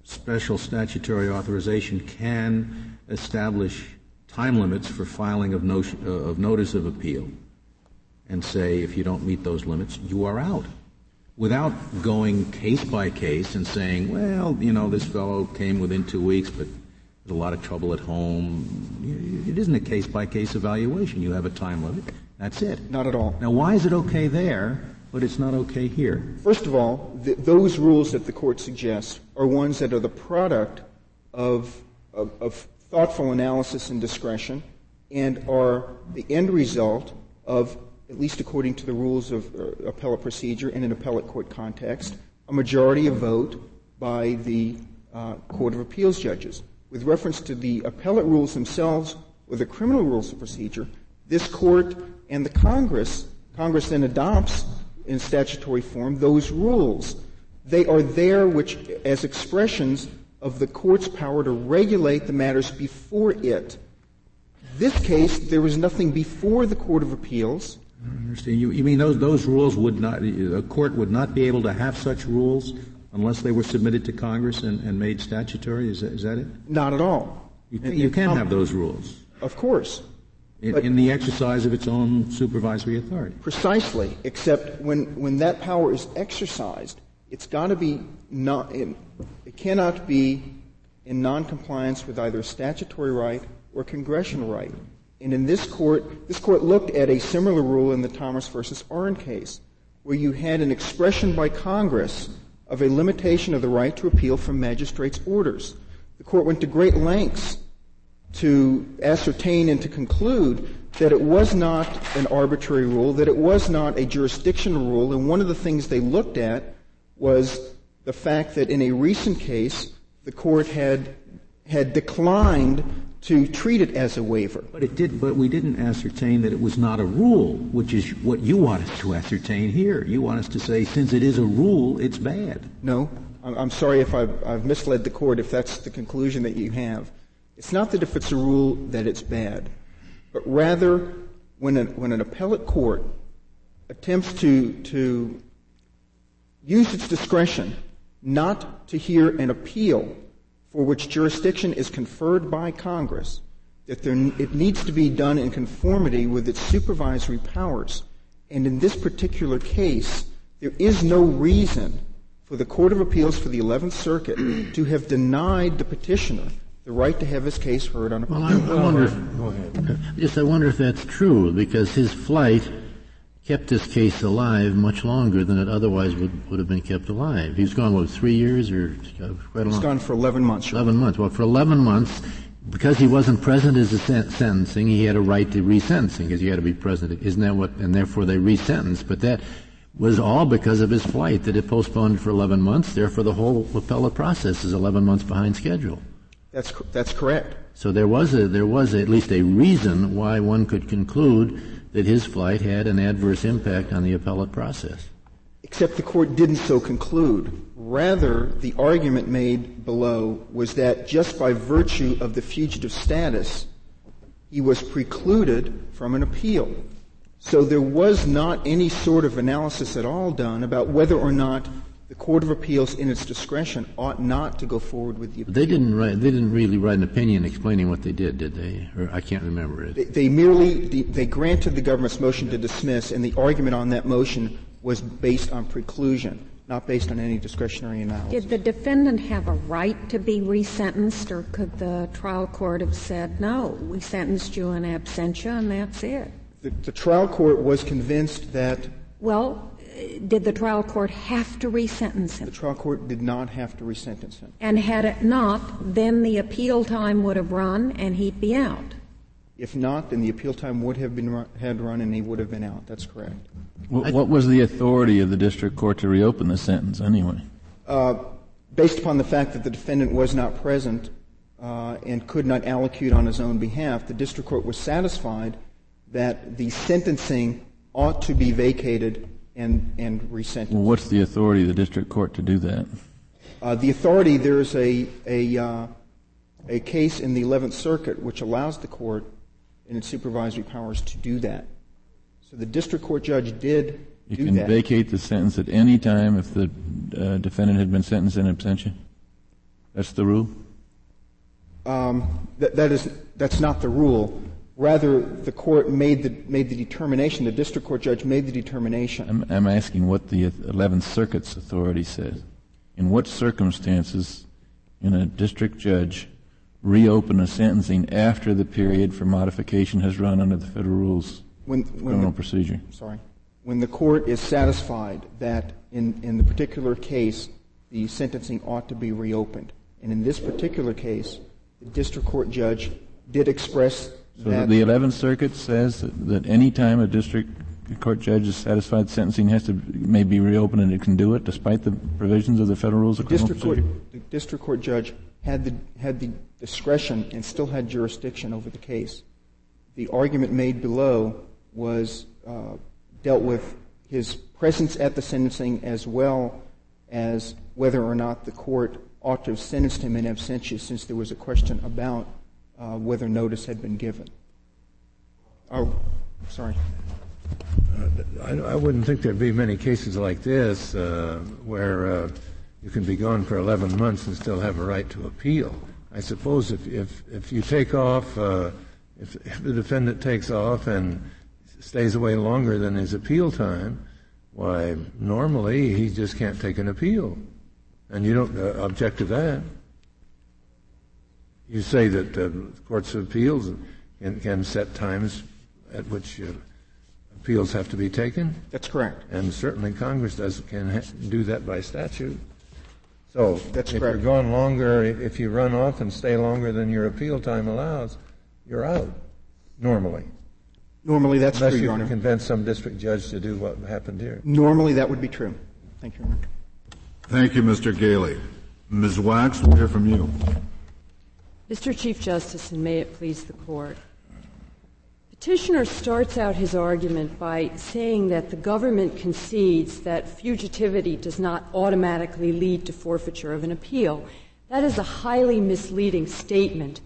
[0.05, 3.89] special statutory authorization can establish
[4.29, 7.29] time limits for filing of, notion, uh, of notice of appeal
[8.29, 10.65] and say if you don't meet those limits, you are out?
[11.41, 11.73] Without
[12.03, 16.51] going case by case and saying, well, you know, this fellow came within two weeks,
[16.51, 16.67] but
[17.25, 19.47] there's a lot of trouble at home.
[19.49, 21.23] It isn't a case by case evaluation.
[21.23, 22.05] You have a time limit.
[22.39, 22.91] That's it.
[22.91, 23.35] Not at all.
[23.41, 26.37] Now, why is it okay there, but it's not okay here?
[26.45, 30.11] First of all, th- those rules that the court suggests are ones that are the
[30.11, 30.83] product
[31.33, 31.75] of,
[32.13, 32.55] of, of
[32.91, 34.63] thoughtful analysis and discretion
[35.11, 37.15] and are the end result
[37.47, 37.79] of,
[38.11, 42.17] at least according to the rules of uh, appellate procedure in an appellate court context,
[42.49, 43.63] a majority of vote
[44.01, 44.77] by the
[45.15, 46.65] uh, Court of Appeals judges.
[46.91, 50.89] With reference to the appellate rules themselves or the criminal rules of procedure,
[51.29, 51.95] this court
[52.29, 54.65] and the Congress, Congress then adopts
[55.07, 57.15] in statutory form those rules.
[57.65, 60.09] They are there which, as expressions
[60.43, 63.79] of the court's power to regulate the matters before it.
[64.79, 67.79] This case, there was nothing before the Court of Appeals.
[68.05, 68.61] I understand.
[68.61, 71.73] You, you mean those, those rules would not, a court would not be able to
[71.73, 72.75] have such rules
[73.13, 75.91] unless they were submitted to Congress and, and made statutory?
[75.91, 76.47] Is that, is that it?
[76.69, 77.53] Not at all.
[77.71, 79.21] You, you can have those rules.
[79.41, 80.03] Of course.
[80.63, 83.35] In, in, the exercise of its own supervisory authority.
[83.41, 88.95] Precisely, except when, when that power is exercised, it's got to be not, in,
[89.47, 90.43] it cannot be
[91.07, 94.73] in noncompliance with either statutory right or congressional right.
[95.21, 98.85] And in this court, this court looked at a similar rule in the Thomas versus
[98.91, 99.61] Arn case,
[100.03, 102.31] where you had an expression by Congress
[102.69, 105.77] of a limitation of the right to appeal from magistrates' orders.
[106.17, 107.59] The court went to great lengths
[108.35, 113.69] to ascertain and to conclude that it was not an arbitrary rule, that it was
[113.69, 116.75] not a jurisdictional rule, and one of the things they looked at
[117.17, 119.93] was the fact that in a recent case,
[120.25, 121.15] the court had
[121.67, 122.83] had declined
[123.23, 124.65] to treat it as a waiver.
[124.73, 125.21] But it did.
[125.21, 128.83] But we didn't ascertain that it was not a rule, which is what you want
[128.83, 130.05] us to ascertain here.
[130.05, 132.69] You want us to say, since it is a rule, it's bad.
[132.83, 133.11] No,
[133.43, 135.39] I'm sorry if I've, I've misled the court.
[135.39, 137.11] If that's the conclusion that you have,
[137.57, 139.69] it's not that if it's a rule that it's bad,
[140.33, 141.13] but rather
[141.59, 143.05] when, a, when an appellate court
[143.91, 145.43] attempts to, to
[146.65, 147.77] use its discretion
[148.23, 150.17] not to hear an appeal
[150.73, 153.41] for which jurisdiction is conferred by Congress,
[153.87, 158.05] that there, it needs to be done in conformity with its supervisory powers.
[158.51, 160.27] And in this particular case,
[160.61, 161.99] there is no reason
[162.45, 166.49] for the Court of Appeals for the 11th Circuit to have denied the petitioner
[166.85, 170.39] the right to have his case heard on a well, I, I wonder if, Yes,
[170.39, 172.69] I wonder if that's true because his flight
[173.45, 177.57] kept this case alive much longer than it otherwise would, would have been kept alive.
[177.57, 178.97] He's gone what three years or
[179.53, 179.83] quite a He's long.
[179.83, 180.73] gone for eleven months.
[180.73, 181.19] Eleven months.
[181.19, 182.23] Well, for eleven months,
[182.69, 186.49] because he wasn't present at the sentencing, he had a right to resentencing because he
[186.49, 187.21] had to be present.
[187.23, 187.71] Isn't that what?
[187.77, 189.09] And therefore they resentenced.
[189.09, 189.41] But that
[189.99, 192.93] was all because of his flight that it postponed for 11 months.
[192.95, 196.01] Therefore, the whole appellate process is 11 months behind schedule.
[196.53, 197.57] That's, that's correct.
[197.75, 201.80] So there was a, there was a, at least a reason why one could conclude
[201.93, 205.09] that his flight had an adverse impact on the appellate process.
[205.63, 207.67] Except the court didn't so conclude.
[207.77, 213.67] Rather, the argument made below was that just by virtue of the fugitive status,
[214.51, 216.75] he was precluded from an appeal.
[217.39, 221.69] So there was not any sort of analysis at all done about whether or not
[222.11, 225.55] the Court of Appeals, in its discretion, ought not to go forward with the appeal.
[225.55, 226.21] They didn't write.
[226.21, 228.91] They didn't really write an opinion explaining what they did, did they?
[228.99, 229.95] Or I can't remember it.
[229.95, 234.07] They, they merely they granted the government's motion to dismiss, and the argument on that
[234.07, 238.43] motion was based on preclusion, not based on any discretionary analysis.
[238.43, 242.97] Did the defendant have a right to be resentenced, or could the trial court have
[242.97, 246.33] said, "No, we sentenced you in absentia, and that's it"?
[246.63, 248.89] The, the trial court was convinced that.
[249.21, 249.70] Well,
[250.27, 252.47] did the trial court have to resentence him?
[252.47, 254.53] The trial court did not have to resentence him.
[254.61, 258.95] And had it not, then the appeal time would have run and he'd be out.
[259.59, 262.39] If not, then the appeal time would have been run, had run and he would
[262.39, 262.87] have been out.
[262.87, 263.35] That's correct.
[263.89, 267.43] What, what was the authority of the district court to reopen the sentence anyway?
[267.87, 268.15] Uh,
[268.75, 271.11] based upon the fact that the defendant was not present
[271.61, 275.57] uh, and could not allocute on his own behalf, the district court was satisfied
[276.13, 279.29] that the sentencing ought to be vacated
[279.61, 280.71] and, and resentenced.
[280.71, 282.87] Well, what's the authority of the district court to do that?
[283.61, 285.87] Uh, the authority, there's a, a, uh,
[286.69, 289.25] a case in the 11th Circuit which allows the court
[289.87, 291.67] in its supervisory powers to do that.
[292.51, 294.69] So the district court judge did you do can that.
[294.69, 296.71] vacate the sentence at any time if the
[297.17, 298.95] uh, defendant had been sentenced in absentia?
[299.95, 300.49] That's the rule?
[301.85, 304.41] Um, that, that is, that's not the rule.
[304.81, 309.29] Rather, the court made the, made the determination, the district court judge made the determination.
[309.29, 312.43] I'm, I'm asking what the 11th Circuit's authority says.
[312.97, 314.47] In what circumstances
[315.03, 316.29] can a district judge
[316.83, 321.83] reopen a sentencing after the period for modification has run under the federal rules when,
[321.83, 322.81] when criminal the, procedure?
[322.91, 323.19] Sorry.
[323.65, 327.51] When the court is satisfied that in, in the particular case,
[327.91, 329.75] the sentencing ought to be reopened.
[330.03, 331.39] And in this particular case,
[331.83, 332.93] the district court judge
[333.31, 337.51] did express so that the 11th Circuit says that, that any time a district
[338.01, 341.43] court judge is satisfied sentencing has to may be reopened and it can do it
[341.43, 343.89] despite the provisions of the federal rules of criminal district procedure?
[343.89, 345.13] Court, the district court judge
[345.43, 349.23] had the, had the discretion and still had jurisdiction over the case.
[349.97, 352.77] The argument made below was uh,
[353.23, 353.77] dealt with
[354.09, 356.63] his presence at the sentencing as well
[357.11, 361.17] as whether or not the court ought to have sentenced him in absentia since there
[361.17, 362.27] was a question about
[362.81, 364.29] uh, whether notice had been given.
[365.71, 365.95] Oh,
[366.49, 366.75] sorry.
[368.43, 372.31] I, I, wouldn't think there'd be many cases like this uh, where uh,
[372.83, 375.75] you can be gone for 11 months and still have a right to appeal.
[376.13, 378.71] I suppose if, if, if you take off, uh,
[379.21, 381.31] if, if the defendant takes off and
[381.81, 384.07] stays away longer than his appeal time,
[384.53, 387.39] why, normally he just can't take an appeal.
[388.09, 389.63] And you don't uh, object to that.
[391.71, 392.51] You say that uh,
[392.89, 393.71] courts of appeals
[394.21, 395.45] can, can, set times
[395.95, 396.47] at which uh,
[397.41, 398.57] appeals have to be taken.
[398.73, 399.23] That's correct.
[399.31, 402.39] And certainly Congress does can ha- do that by statute.
[403.33, 404.17] So That's if correct.
[404.17, 408.19] you're gone longer, if you run off and stay longer than your appeal time allows,
[408.67, 409.09] you're out
[409.79, 410.25] normally.
[411.05, 412.09] Normally, that's Unless true, you Your can Honor.
[412.09, 414.41] convince some district judge to do what happened here.
[414.43, 415.55] Normally, that would be true.
[416.01, 416.49] Thank you, Your Honor.
[417.23, 417.95] Thank you, Mr.
[417.95, 418.41] Galey.
[418.91, 419.21] Ms.
[419.21, 420.29] Wax, we'll hear from you.
[421.71, 421.97] Mr.
[421.97, 423.97] Chief Justice, and may it please the Court.
[425.31, 431.65] Petitioner starts out his argument by saying that the government concedes that fugitivity does not
[431.73, 434.27] automatically lead to forfeiture of an appeal.
[434.69, 437.01] That is a highly misleading statement.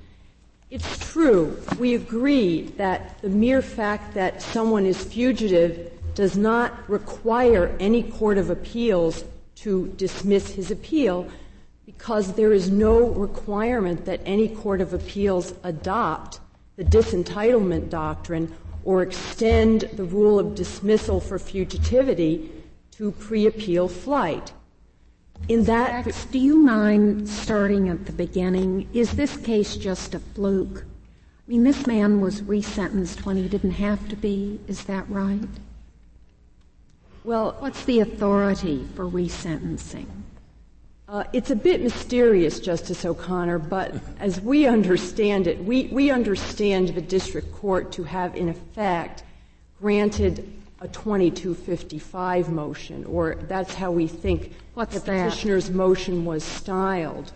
[0.71, 7.77] It's true, we agree that the mere fact that someone is fugitive does not require
[7.79, 9.25] any court of appeals
[9.57, 11.29] to dismiss his appeal
[12.05, 16.39] because there is no requirement that any court of appeals adopt
[16.77, 22.51] the disentitlement doctrine or extend the rule of dismissal for fugitivity
[22.91, 24.53] to pre-appeal flight.
[25.49, 28.87] In that, Max, do you mind starting at the beginning?
[28.93, 30.85] Is this case just a fluke?
[30.85, 34.61] I mean, this man was resentenced when he didn't have to be.
[34.69, 35.49] Is that right?
[37.25, 40.24] Well, what's the authority for resentencing?
[41.15, 46.89] Uh, it's a bit mysterious, Justice O'Connor, but as we understand it, we, we understand
[46.89, 49.23] the district court to have, in effect,
[49.81, 57.31] granted a 2255 motion, or that's how we think What's the petitioner's motion was styled.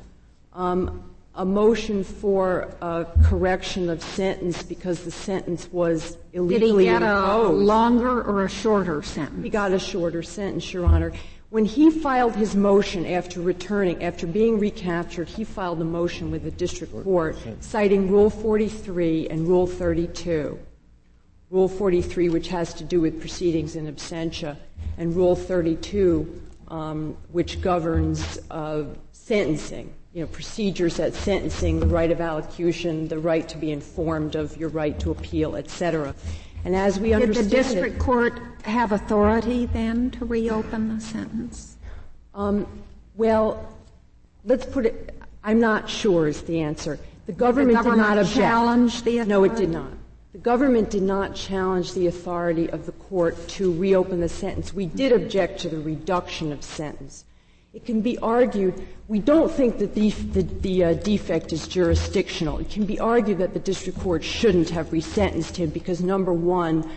[0.55, 6.99] Um, a motion for a correction of sentence because the sentence was illegally Did he
[6.99, 7.63] get imposed.
[7.63, 9.45] a longer or a shorter sentence?
[9.45, 11.13] He got a shorter sentence, Your Honor.
[11.51, 16.45] When he filed his motion after returning, after being recaptured, he filed a motion with
[16.45, 20.59] the district court citing Rule 43 and Rule 32.
[21.51, 24.59] Rule 43, which has to do with proceedings in absentia,
[24.99, 32.11] and Rule 32, um, which governs uh, sentencing, you know, procedures at sentencing, the right
[32.11, 36.15] of allocution, the right to be informed of your right to appeal, etc.
[36.69, 41.79] And as we Did the district it, court have authority then to reopen the sentence?
[42.35, 42.67] Um,
[43.17, 43.75] well,
[44.45, 45.19] let's put it.
[45.43, 46.99] I'm not sure is the answer.
[47.25, 48.37] The government, the government did not object.
[48.37, 49.31] challenge the authority?
[49.31, 49.93] No, it did not.
[50.33, 54.75] The government did not challenge the authority of the court to reopen the sentence.
[54.75, 57.25] We did object to the reduction of sentence.
[57.75, 62.59] It can be argued, we don't think that the, the, the uh, defect is jurisdictional.
[62.59, 66.91] It can be argued that the district court shouldn't have resentenced him because, number one,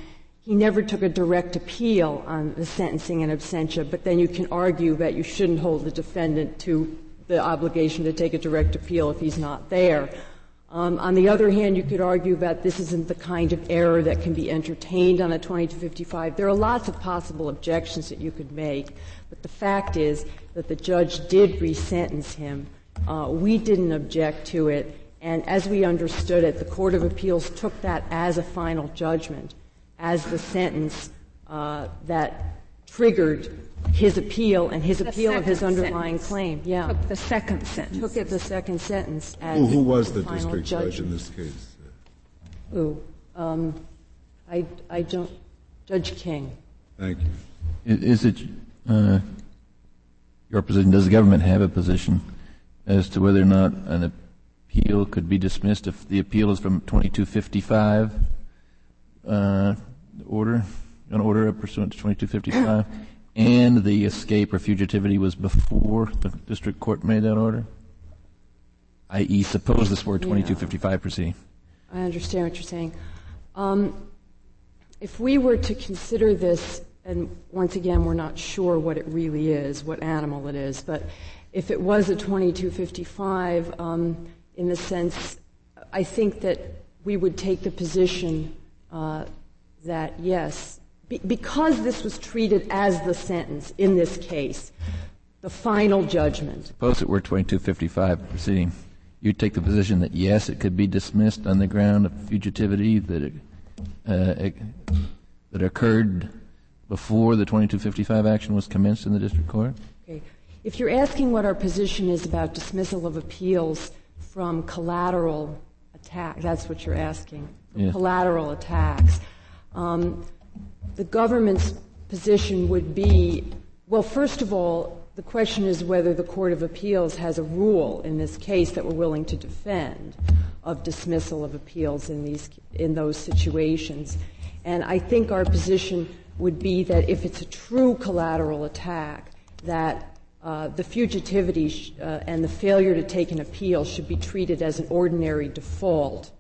[0.44, 4.48] he never took a direct appeal on the sentencing in absentia, but then you can
[4.52, 9.10] argue that you shouldn't hold the defendant to the obligation to take a direct appeal
[9.12, 10.10] if he's not there.
[10.72, 14.02] Um, on the other hand, you could argue that this isn't the kind of error
[14.04, 16.38] that can be entertained on a 2255.
[16.38, 18.96] There are lots of possible objections that you could make,
[19.30, 22.68] but the fact is that the judge did resentence him.
[23.08, 27.49] Uh, we didn't object to it, and as we understood it, the Court of Appeals
[27.52, 29.54] took that as a final judgment,
[29.99, 31.10] as the sentence
[31.47, 33.49] uh, that triggered
[33.93, 36.28] his appeal and his The appeal of his underlying sentence.
[36.28, 36.62] claim.
[36.66, 36.88] Yeah.
[36.88, 37.99] Took the second sentence.
[37.99, 41.10] Took it the second sentence as Who, who was the the final district judge in
[41.10, 41.76] this case?
[42.72, 43.02] Who?
[43.36, 43.74] Um,
[44.49, 45.30] I, I don't.
[45.86, 46.56] Judge King.
[46.97, 47.30] Thank you.
[47.86, 48.38] Is it
[48.88, 49.20] uh,
[50.52, 50.91] your position?
[50.91, 52.22] Does the government have a position
[52.86, 54.12] as to whether or not an
[54.70, 58.14] appeal could be dismissed if the appeal is from 2255
[59.28, 59.76] uh,
[60.28, 60.64] order,
[61.10, 62.86] an order pursuant to 2255,
[63.36, 67.66] and the escape or fugitivity was before the district court made that order?
[69.10, 70.97] I.e., suppose this were 2255 yeah.
[70.97, 71.36] proceeding.
[71.93, 72.93] I understand what you're saying.
[73.56, 74.10] Um,
[75.02, 79.52] if we were to consider this, and once again, we're not sure what it really
[79.52, 81.04] is, what animal it is, but
[81.54, 85.39] if it was a 2255, um, in the sense,
[85.91, 86.60] I think that
[87.04, 88.56] we would take the position
[88.91, 89.26] uh,
[89.84, 90.80] that yes,
[91.10, 94.72] be- because this was treated as the sentence in this case,
[95.41, 96.68] the final judgment.
[96.68, 98.72] Suppose it were 2255 proceeding.
[99.22, 103.06] You'd take the position that yes, it could be dismissed on the ground of fugitivity,
[103.08, 103.34] that it
[104.08, 104.49] uh,
[105.52, 106.30] that occurred
[106.92, 109.74] before the 2255 action was commenced in the district court?
[110.04, 110.22] Okay.
[110.66, 115.58] If you're asking what our position is about dismissal of appeals from collateral
[115.96, 117.48] attack, that's what you're asking.
[117.92, 119.22] Collateral attacks.
[119.74, 120.26] Um,
[120.98, 121.76] the government's
[122.10, 123.46] position would be
[123.88, 128.02] well, first of all, the question is whether the Court of Appeals has a rule
[128.02, 130.18] in this case that we're willing to defend
[130.66, 134.18] of dismissal of appeals in these in those situations.
[134.66, 136.08] And I think our position
[136.42, 139.30] would be that if it's a true collateral attack,
[139.64, 144.16] that uh, the fugitivity sh- uh, and the failure to take an appeal should be
[144.16, 146.32] treated as an ordinary default,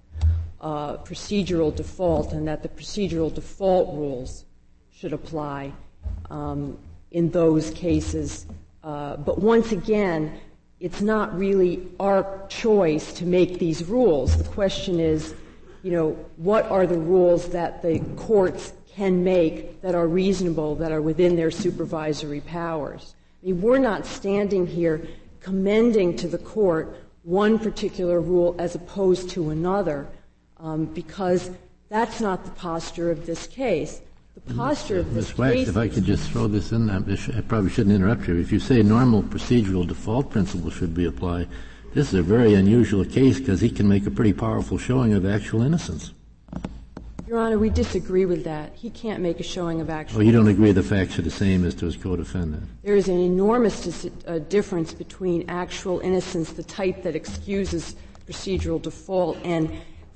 [0.59, 4.45] uh, procedural default, and that the procedural default rules
[4.91, 5.71] should apply
[6.31, 6.79] um,
[7.11, 8.47] in those cases.
[8.83, 10.33] Uh, but once again,
[10.79, 14.35] it's not really our choice to make these rules.
[14.35, 15.35] The question is,
[15.83, 20.91] you know, what are the rules that the courts can make that are reasonable, that
[20.91, 23.15] are within their supervisory powers?
[23.41, 25.07] I mean, we're not standing here
[25.39, 30.07] commending to the court one particular rule as opposed to another,
[30.57, 31.51] um, because
[31.89, 34.01] that's not the posture of this case.
[34.33, 35.37] The posture of this Ms.
[35.37, 35.67] Wax, case.
[35.67, 38.39] if I could just throw this in, I probably shouldn't interrupt you.
[38.39, 41.49] If you say normal procedural default principles should be applied,
[41.93, 45.25] this is a very unusual case because he can make a pretty powerful showing of
[45.25, 46.13] actual innocence.
[47.31, 48.73] Your Honor, we disagree with that.
[48.75, 50.19] He can't make a showing of actual.
[50.19, 52.63] Oh, you don't agree the facts are the same as to his co-defendant?
[52.83, 57.95] There is an enormous dis- uh, difference between actual innocence, the type that excuses
[58.27, 59.71] procedural default, and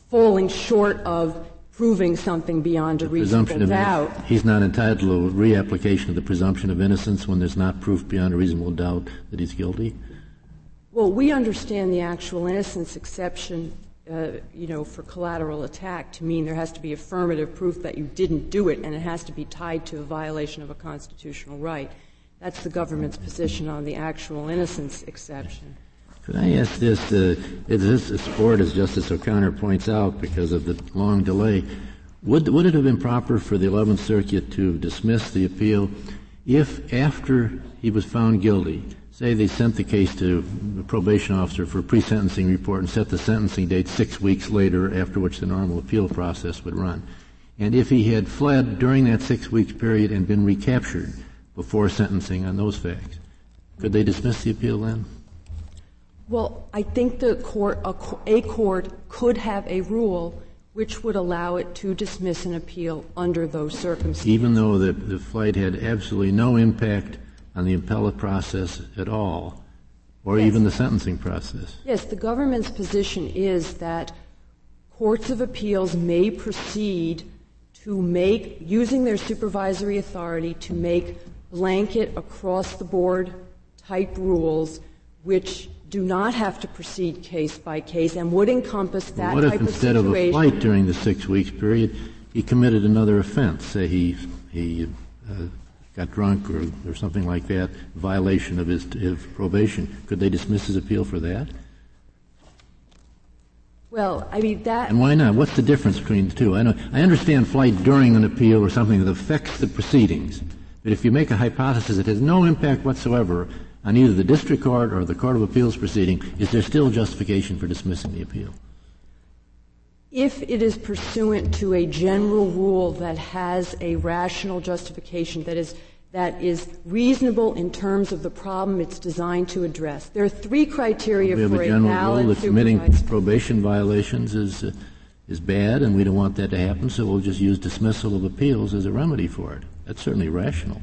[0.10, 4.12] falling short of proving something beyond a reasonable doubt.
[4.26, 8.06] He's not entitled to a reapplication of the presumption of innocence when there's not proof
[8.06, 9.96] beyond a reasonable doubt that he's guilty?
[10.92, 13.72] Well, we understand the actual innocence exception,
[14.08, 18.06] you know, for collateral attack to mean there has to be affirmative proof that you
[18.06, 21.58] didn't do it, and it has to be tied to a violation of a constitutional
[21.58, 21.92] right.
[22.40, 25.76] That's the government's position on the actual innocence exception.
[26.24, 27.12] Could I ask this?
[27.12, 27.36] Uh,
[27.68, 31.64] is this a sport, as Justice O'Connor points out, because of the long delay?
[32.24, 35.90] Would, would it have been proper for the 11th Circuit to dismiss the appeal
[36.46, 38.84] if, after he was found guilty,
[39.16, 40.42] say they sent the case to
[40.76, 44.94] the probation officer for a pre-sentencing report and set the sentencing date six weeks later,
[44.94, 47.02] after which the normal appeal process would run,
[47.58, 51.14] and if he had fled during that six weeks period and been recaptured
[51.56, 53.18] before sentencing on those facts,
[53.80, 55.06] could they dismiss the appeal then?
[56.28, 57.96] Well, I think the court, a,
[58.28, 60.42] a court could have a rule
[60.74, 64.28] which would allow it to dismiss an appeal under those circumstances.
[64.28, 67.18] Even though the, the flight had absolutely no impact
[67.56, 69.64] on the appellate process at all,
[70.24, 70.48] or yes.
[70.48, 71.78] even the sentencing process.
[71.86, 74.12] Yes, the government's position is that
[74.92, 77.24] courts of appeals may proceed
[77.84, 81.18] to make, using their supervisory authority, to make
[81.52, 83.34] blanket across the board
[83.78, 84.80] type rules
[85.24, 89.54] which do not have to proceed case by case and would encompass that what type
[89.54, 91.96] if instead of, of a flight during the six weeks period,
[92.34, 93.66] he committed another offense?
[93.66, 94.18] Say he
[94.52, 94.90] he
[95.30, 95.46] uh,
[95.96, 100.04] got drunk or, or something like that, violation of his, his probation.
[100.08, 101.48] Could they dismiss his appeal for that?
[103.92, 104.90] Well, I mean that.
[104.90, 105.36] And why not?
[105.36, 106.56] What's the difference between the two?
[106.58, 110.42] I know I understand flight during an appeal or something that affects the proceedings.
[110.84, 113.48] But if you make a hypothesis that has no impact whatsoever
[113.86, 117.58] on either the district court or the court of appeals proceeding, is there still justification
[117.58, 118.54] for dismissing the appeal?
[120.16, 125.76] If it is pursuant to a general rule that has a rational justification that is
[126.14, 130.08] that is reasonable in terms of the problem it's designed to address.
[130.08, 134.64] There are three criteria we have for a general rule that committing probation violations is
[134.64, 134.72] uh,
[135.28, 138.24] is bad, and we don't want that to happen, so we'll just use dismissal of
[138.24, 139.64] appeals as a remedy for it.
[139.86, 140.82] That's certainly rational.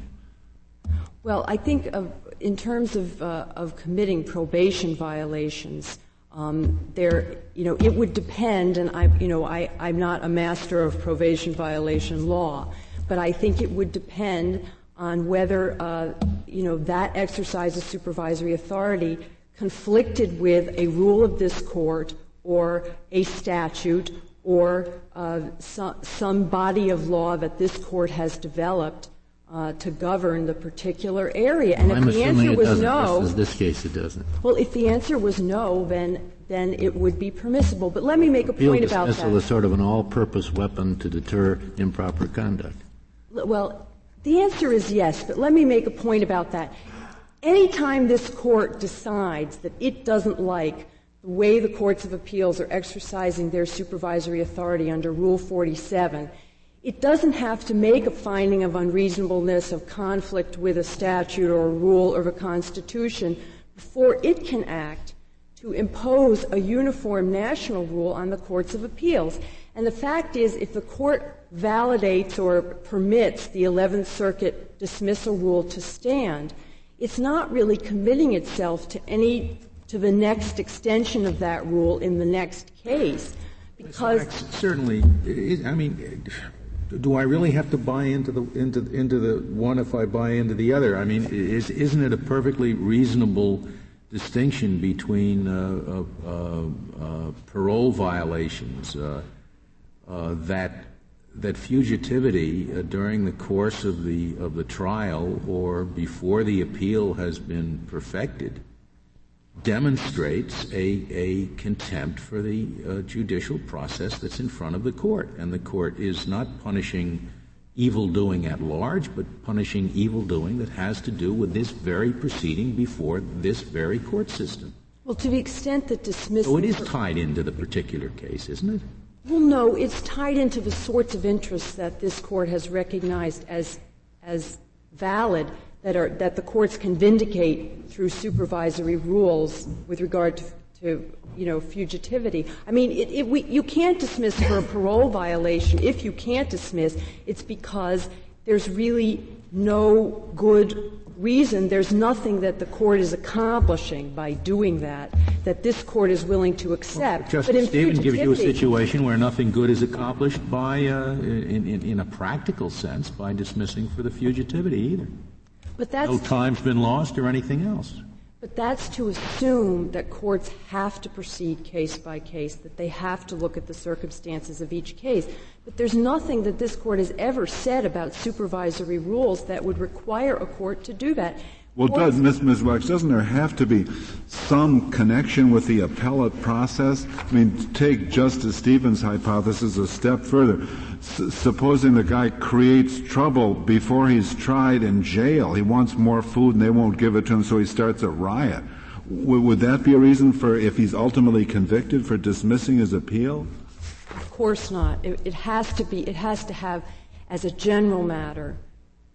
[1.23, 5.97] Well, I think of, in terms of, uh, of committing probation violations,
[6.33, 10.29] um, there, you know, it would depend, and I, you know, I, I'm not a
[10.29, 12.73] master of probation violation law,
[13.07, 14.65] but I think it would depend
[14.97, 16.13] on whether, uh,
[16.47, 19.17] you know, that exercise of supervisory authority
[19.57, 22.13] conflicted with a rule of this court
[22.43, 24.11] or a statute
[24.43, 29.09] or uh, some, some body of law that this court has developed
[29.53, 31.77] uh, to govern the particular area.
[31.77, 32.83] And I'm if the answer was doesn't.
[32.83, 34.25] no, in this case it doesn't.
[34.41, 37.89] Well, if the answer was no, then then it would be permissible.
[37.89, 39.13] But let me make a point about that.
[39.13, 42.75] dismissal is sort of an all-purpose weapon to deter improper conduct.
[43.31, 43.87] Well,
[44.23, 46.73] the answer is yes, but let me make a point about that.
[47.41, 50.87] Anytime this court decides that it doesn't like
[51.21, 56.29] the way the courts of appeals are exercising their supervisory authority under Rule 47,
[56.83, 61.67] it doesn't have to make a finding of unreasonableness, of conflict with a statute or
[61.67, 63.41] a rule or a constitution
[63.75, 65.13] before it can act
[65.55, 69.39] to impose a uniform national rule on the courts of appeals.
[69.75, 75.63] And the fact is, if the court validates or permits the 11th Circuit dismissal rule
[75.63, 76.53] to stand,
[76.99, 79.57] it's not really committing itself to any
[79.87, 83.35] to the next extension of that rule in the next case
[83.77, 85.03] because certainly
[85.65, 86.25] i mean
[87.01, 90.31] do i really have to buy into the into into the one if i buy
[90.31, 90.97] into the other?
[90.97, 93.67] I mean is isn't it a perfectly reasonable
[94.11, 96.65] distinction between uh, uh,
[97.03, 99.21] uh, parole violations uh,
[100.07, 100.85] uh, that
[101.35, 107.15] that fugitivity uh, during the course of the of the trial or before the appeal
[107.15, 108.61] has been perfected
[109.61, 115.29] demonstrates a, a contempt for the uh, judicial process that's in front of the court.
[115.37, 117.29] And the court is not punishing
[117.75, 122.11] evil doing at large, but punishing evil doing that has to do with this very
[122.11, 124.73] proceeding before this very court system.
[125.05, 126.53] Well, to the extent that dismissal.
[126.53, 128.81] So it is tied into the particular case, isn't it?
[129.25, 133.79] Well, no, it's tied into the sorts of interests that this court has recognized as,
[134.21, 134.57] as
[134.93, 135.49] valid
[135.83, 140.43] that, are, that the courts can vindicate through supervisory rules with regard to,
[140.81, 142.49] to you know, fugitivity.
[142.67, 145.83] I mean, it, it, we, you can't dismiss for a parole violation.
[145.83, 148.09] If you can't dismiss, it's because
[148.45, 151.69] there's really no good reason.
[151.69, 155.13] There's nothing that the court is accomplishing by doing that
[155.43, 157.33] that this court is willing to accept.
[157.33, 161.67] Well, Justice Stevens gives you a situation where nothing good is accomplished by, uh, in,
[161.67, 165.07] in, in a practical sense, by dismissing for the fugitivity either.
[165.77, 168.01] But that's no time's been lost or anything else.
[168.41, 173.25] But that's to assume that courts have to proceed case by case, that they have
[173.27, 175.27] to look at the circumstances of each case.
[175.63, 180.35] But there's nothing that this court has ever said about supervisory rules that would require
[180.35, 181.37] a court to do that.
[181.75, 182.41] Well, does, Ms.
[182.41, 182.61] Ms.
[182.61, 183.87] Wax, doesn't there have to be
[184.27, 187.07] some connection with the appellate process?
[187.17, 190.67] I mean, take Justice Stevens' hypothesis a step further.
[191.03, 196.61] Supposing the guy creates trouble before he's tried in jail, he wants more food and
[196.61, 198.63] they won't give it to him, so he starts a riot.
[199.09, 203.45] W- would that be a reason for, if he's ultimately convicted, for dismissing his appeal?
[204.15, 205.03] Of course not.
[205.03, 206.01] It, it has to be.
[206.03, 206.83] It has to have,
[207.29, 208.57] as a general matter,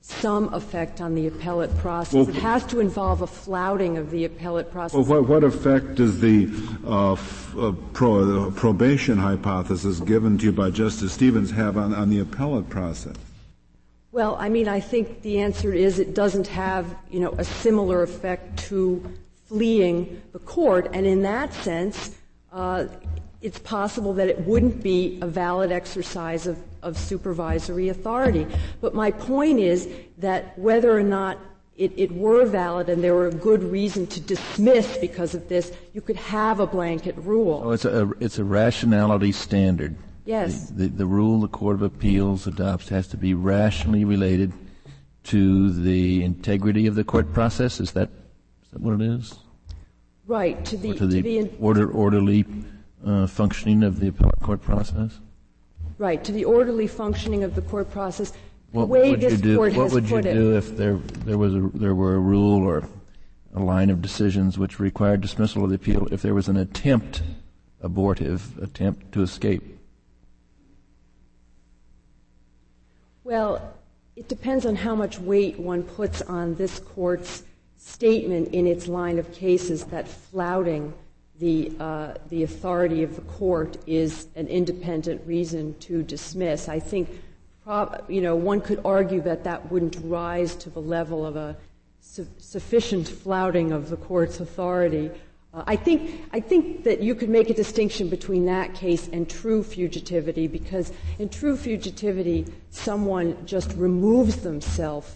[0.09, 2.15] some effect on the appellate process.
[2.15, 4.95] Well, it has to involve a flouting of the appellate process.
[4.95, 6.49] Well, what, what effect does the
[6.87, 11.95] uh, f- uh, pro, uh, probation hypothesis given to you by Justice Stevens have on,
[11.95, 13.17] on the appellate process?
[14.11, 18.03] Well, I mean, I think the answer is it doesn't have, you know, a similar
[18.03, 19.05] effect to
[19.47, 22.17] fleeing the court, and in that sense,
[22.51, 22.87] uh,
[23.43, 28.47] it's possible that it wouldn't be a valid exercise of, of supervisory authority.
[28.81, 31.39] But my point is that whether or not
[31.77, 35.73] it, it, were valid and there were a good reason to dismiss because of this,
[35.93, 37.63] you could have a blanket rule.
[37.65, 39.97] Oh, it's a, it's a rationality standard.
[40.25, 40.71] Yes.
[40.71, 44.53] The, the, the, rule the Court of Appeals adopts has to be rationally related
[45.25, 47.81] to the integrity of the court process.
[47.81, 48.11] Is that,
[48.63, 49.39] is that what it is?
[50.27, 50.63] Right.
[50.67, 52.45] To the, to the, to the order, orderly
[53.07, 55.21] uh, functioning of the appellate court process?
[55.99, 58.33] Right, to the orderly functioning of the court process.
[58.71, 59.57] What the way would this you do?
[59.57, 60.95] court what would you do it, if there
[61.25, 62.85] there was a there were a rule or
[63.55, 67.23] a line of decisions which required dismissal of the appeal if there was an attempt,
[67.81, 69.79] abortive attempt to escape?
[73.25, 73.75] Well,
[74.15, 77.43] it depends on how much weight one puts on this court's
[77.77, 80.93] statement in its line of cases that flouting
[81.39, 86.69] the, uh, the authority of the court is an independent reason to dismiss.
[86.69, 87.09] I think,
[88.09, 91.57] you know, one could argue that that wouldn't rise to the level of a
[92.01, 95.11] su- sufficient flouting of the court's authority.
[95.55, 99.29] Uh, I think I think that you could make a distinction between that case and
[99.29, 105.15] true fugitivity because in true fugitivity, someone just removes themselves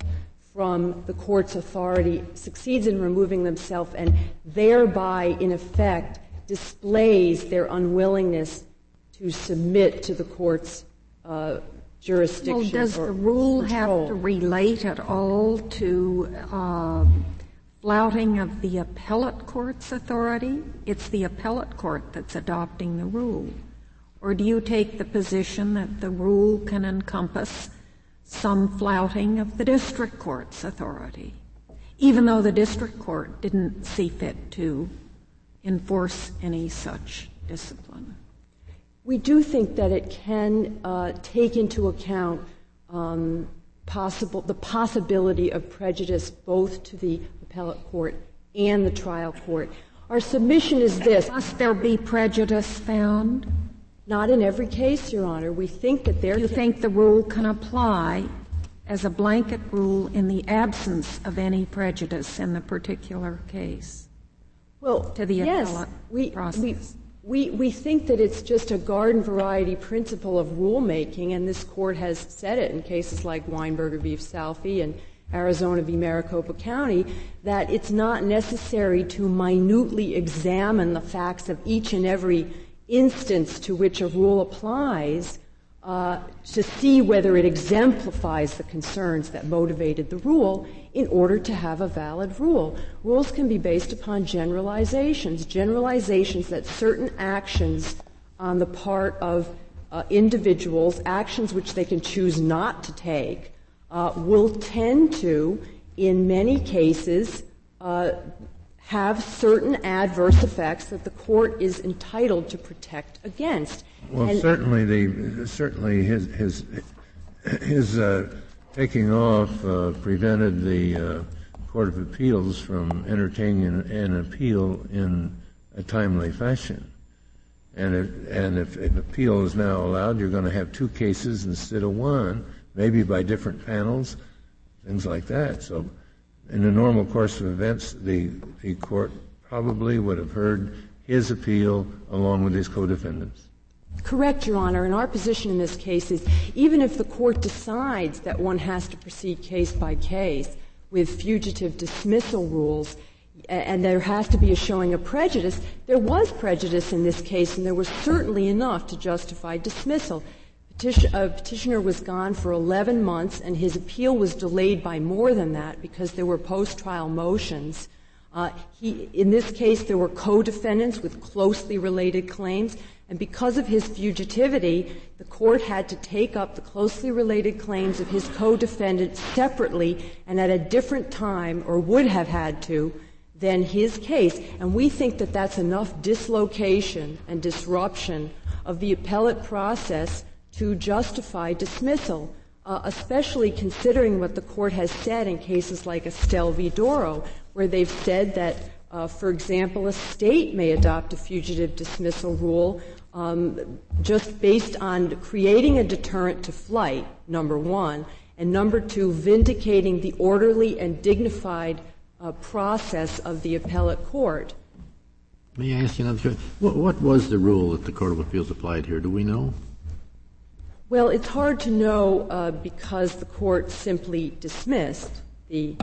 [0.54, 8.64] from the court's authority, succeeds in removing themselves, and thereby, in effect, displays their unwillingness
[9.12, 10.84] to submit to the court's
[11.24, 11.58] uh,
[12.00, 12.54] jurisdiction.
[12.54, 14.00] Well, does the rule control.
[14.00, 17.06] have to relate at all to uh,
[17.80, 20.62] flouting of the appellate court's authority?
[20.84, 23.48] It's the appellate court that's adopting the rule.
[24.20, 27.70] Or do you take the position that the rule can encompass
[28.32, 31.34] some flouting of the district court's authority,
[31.98, 34.88] even though the district court didn't see fit to
[35.64, 38.16] enforce any such discipline.
[39.04, 42.40] We do think that it can uh, take into account
[42.88, 43.48] um,
[43.86, 48.14] possible the possibility of prejudice both to the appellate court
[48.54, 49.70] and the trial court.
[50.08, 53.46] Our submission is this: Must there be prejudice found?
[54.12, 55.54] Not in every case, Your Honor.
[55.54, 56.38] We think that there.
[56.38, 58.26] You think the rule can apply
[58.86, 64.08] as a blanket rule in the absence of any prejudice in the particular case?
[64.82, 66.60] Well, to the yes, appellate we, process.
[66.60, 66.76] We,
[67.22, 71.96] we, we think that it's just a garden variety principle of rulemaking, and this court
[71.96, 74.16] has said it in cases like Weinberger v.
[74.16, 74.94] Salfi and
[75.32, 75.96] Arizona v.
[75.96, 77.06] Maricopa County,
[77.44, 82.52] that it's not necessary to minutely examine the facts of each and every
[82.92, 85.38] instance to which a rule applies
[85.82, 91.54] uh, to see whether it exemplifies the concerns that motivated the rule in order to
[91.54, 92.76] have a valid rule.
[93.02, 97.96] Rules can be based upon generalizations, generalizations that certain actions
[98.38, 99.48] on the part of
[99.90, 103.52] uh, individuals, actions which they can choose not to take,
[103.90, 105.60] uh, will tend to,
[105.96, 107.42] in many cases,
[107.80, 108.12] uh,
[108.86, 113.84] have certain adverse effects that the court is entitled to protect against.
[114.10, 116.64] Well, and certainly the certainly his his
[117.62, 118.34] his uh,
[118.72, 121.22] taking off uh, prevented the uh,
[121.68, 125.34] Court of Appeals from entertaining an, an, appeal in
[125.74, 126.90] a timely fashion.
[127.74, 131.46] And if, and if an appeal is now allowed, you're going to have two cases
[131.46, 134.18] instead of one, maybe by different panels,
[134.84, 135.62] things like that.
[135.62, 135.88] So
[136.52, 138.30] in the normal course of events, the,
[138.60, 139.10] the court
[139.48, 140.76] probably would have heard
[141.06, 143.42] his appeal along with his co-defendants.
[144.02, 144.84] Correct, Your Honor.
[144.84, 148.86] And our position in this case is even if the court decides that one has
[148.88, 150.56] to proceed case by case
[150.90, 152.96] with fugitive dismissal rules,
[153.48, 157.56] and there has to be a showing of prejudice, there was prejudice in this case,
[157.56, 160.22] and there was certainly enough to justify dismissal.
[160.78, 165.34] Petition, uh, petitioner was gone for 11 months, and his appeal was delayed by more
[165.34, 167.88] than that because there were post-trial motions.
[168.34, 172.76] Uh, he, in this case, there were co-defendants with closely related claims,
[173.08, 178.00] and because of his fugitivity, the court had to take up the closely related claims
[178.00, 182.92] of his co-defendant separately and at a different time, or would have had to,
[183.38, 184.40] than his case.
[184.58, 188.30] And we think that that's enough dislocation and disruption
[188.64, 192.34] of the appellate process to justify dismissal,
[192.66, 196.70] uh, especially considering what the court has said in cases like Estelle v.
[196.70, 198.56] Dorrough, where they've said that,
[198.90, 202.80] uh, for example, a state may adopt a fugitive dismissal rule
[203.14, 208.06] um, just based on creating a deterrent to flight, number one,
[208.38, 211.80] and number two, vindicating the orderly and dignified
[212.20, 214.54] uh, process of the appellate court.
[215.56, 216.40] May I ask you another question?
[216.60, 219.00] What, what was the rule that the Court of Appeals applied here?
[219.00, 219.52] Do we know?
[220.92, 225.74] Well, it's hard to know uh, because the court simply dismissed the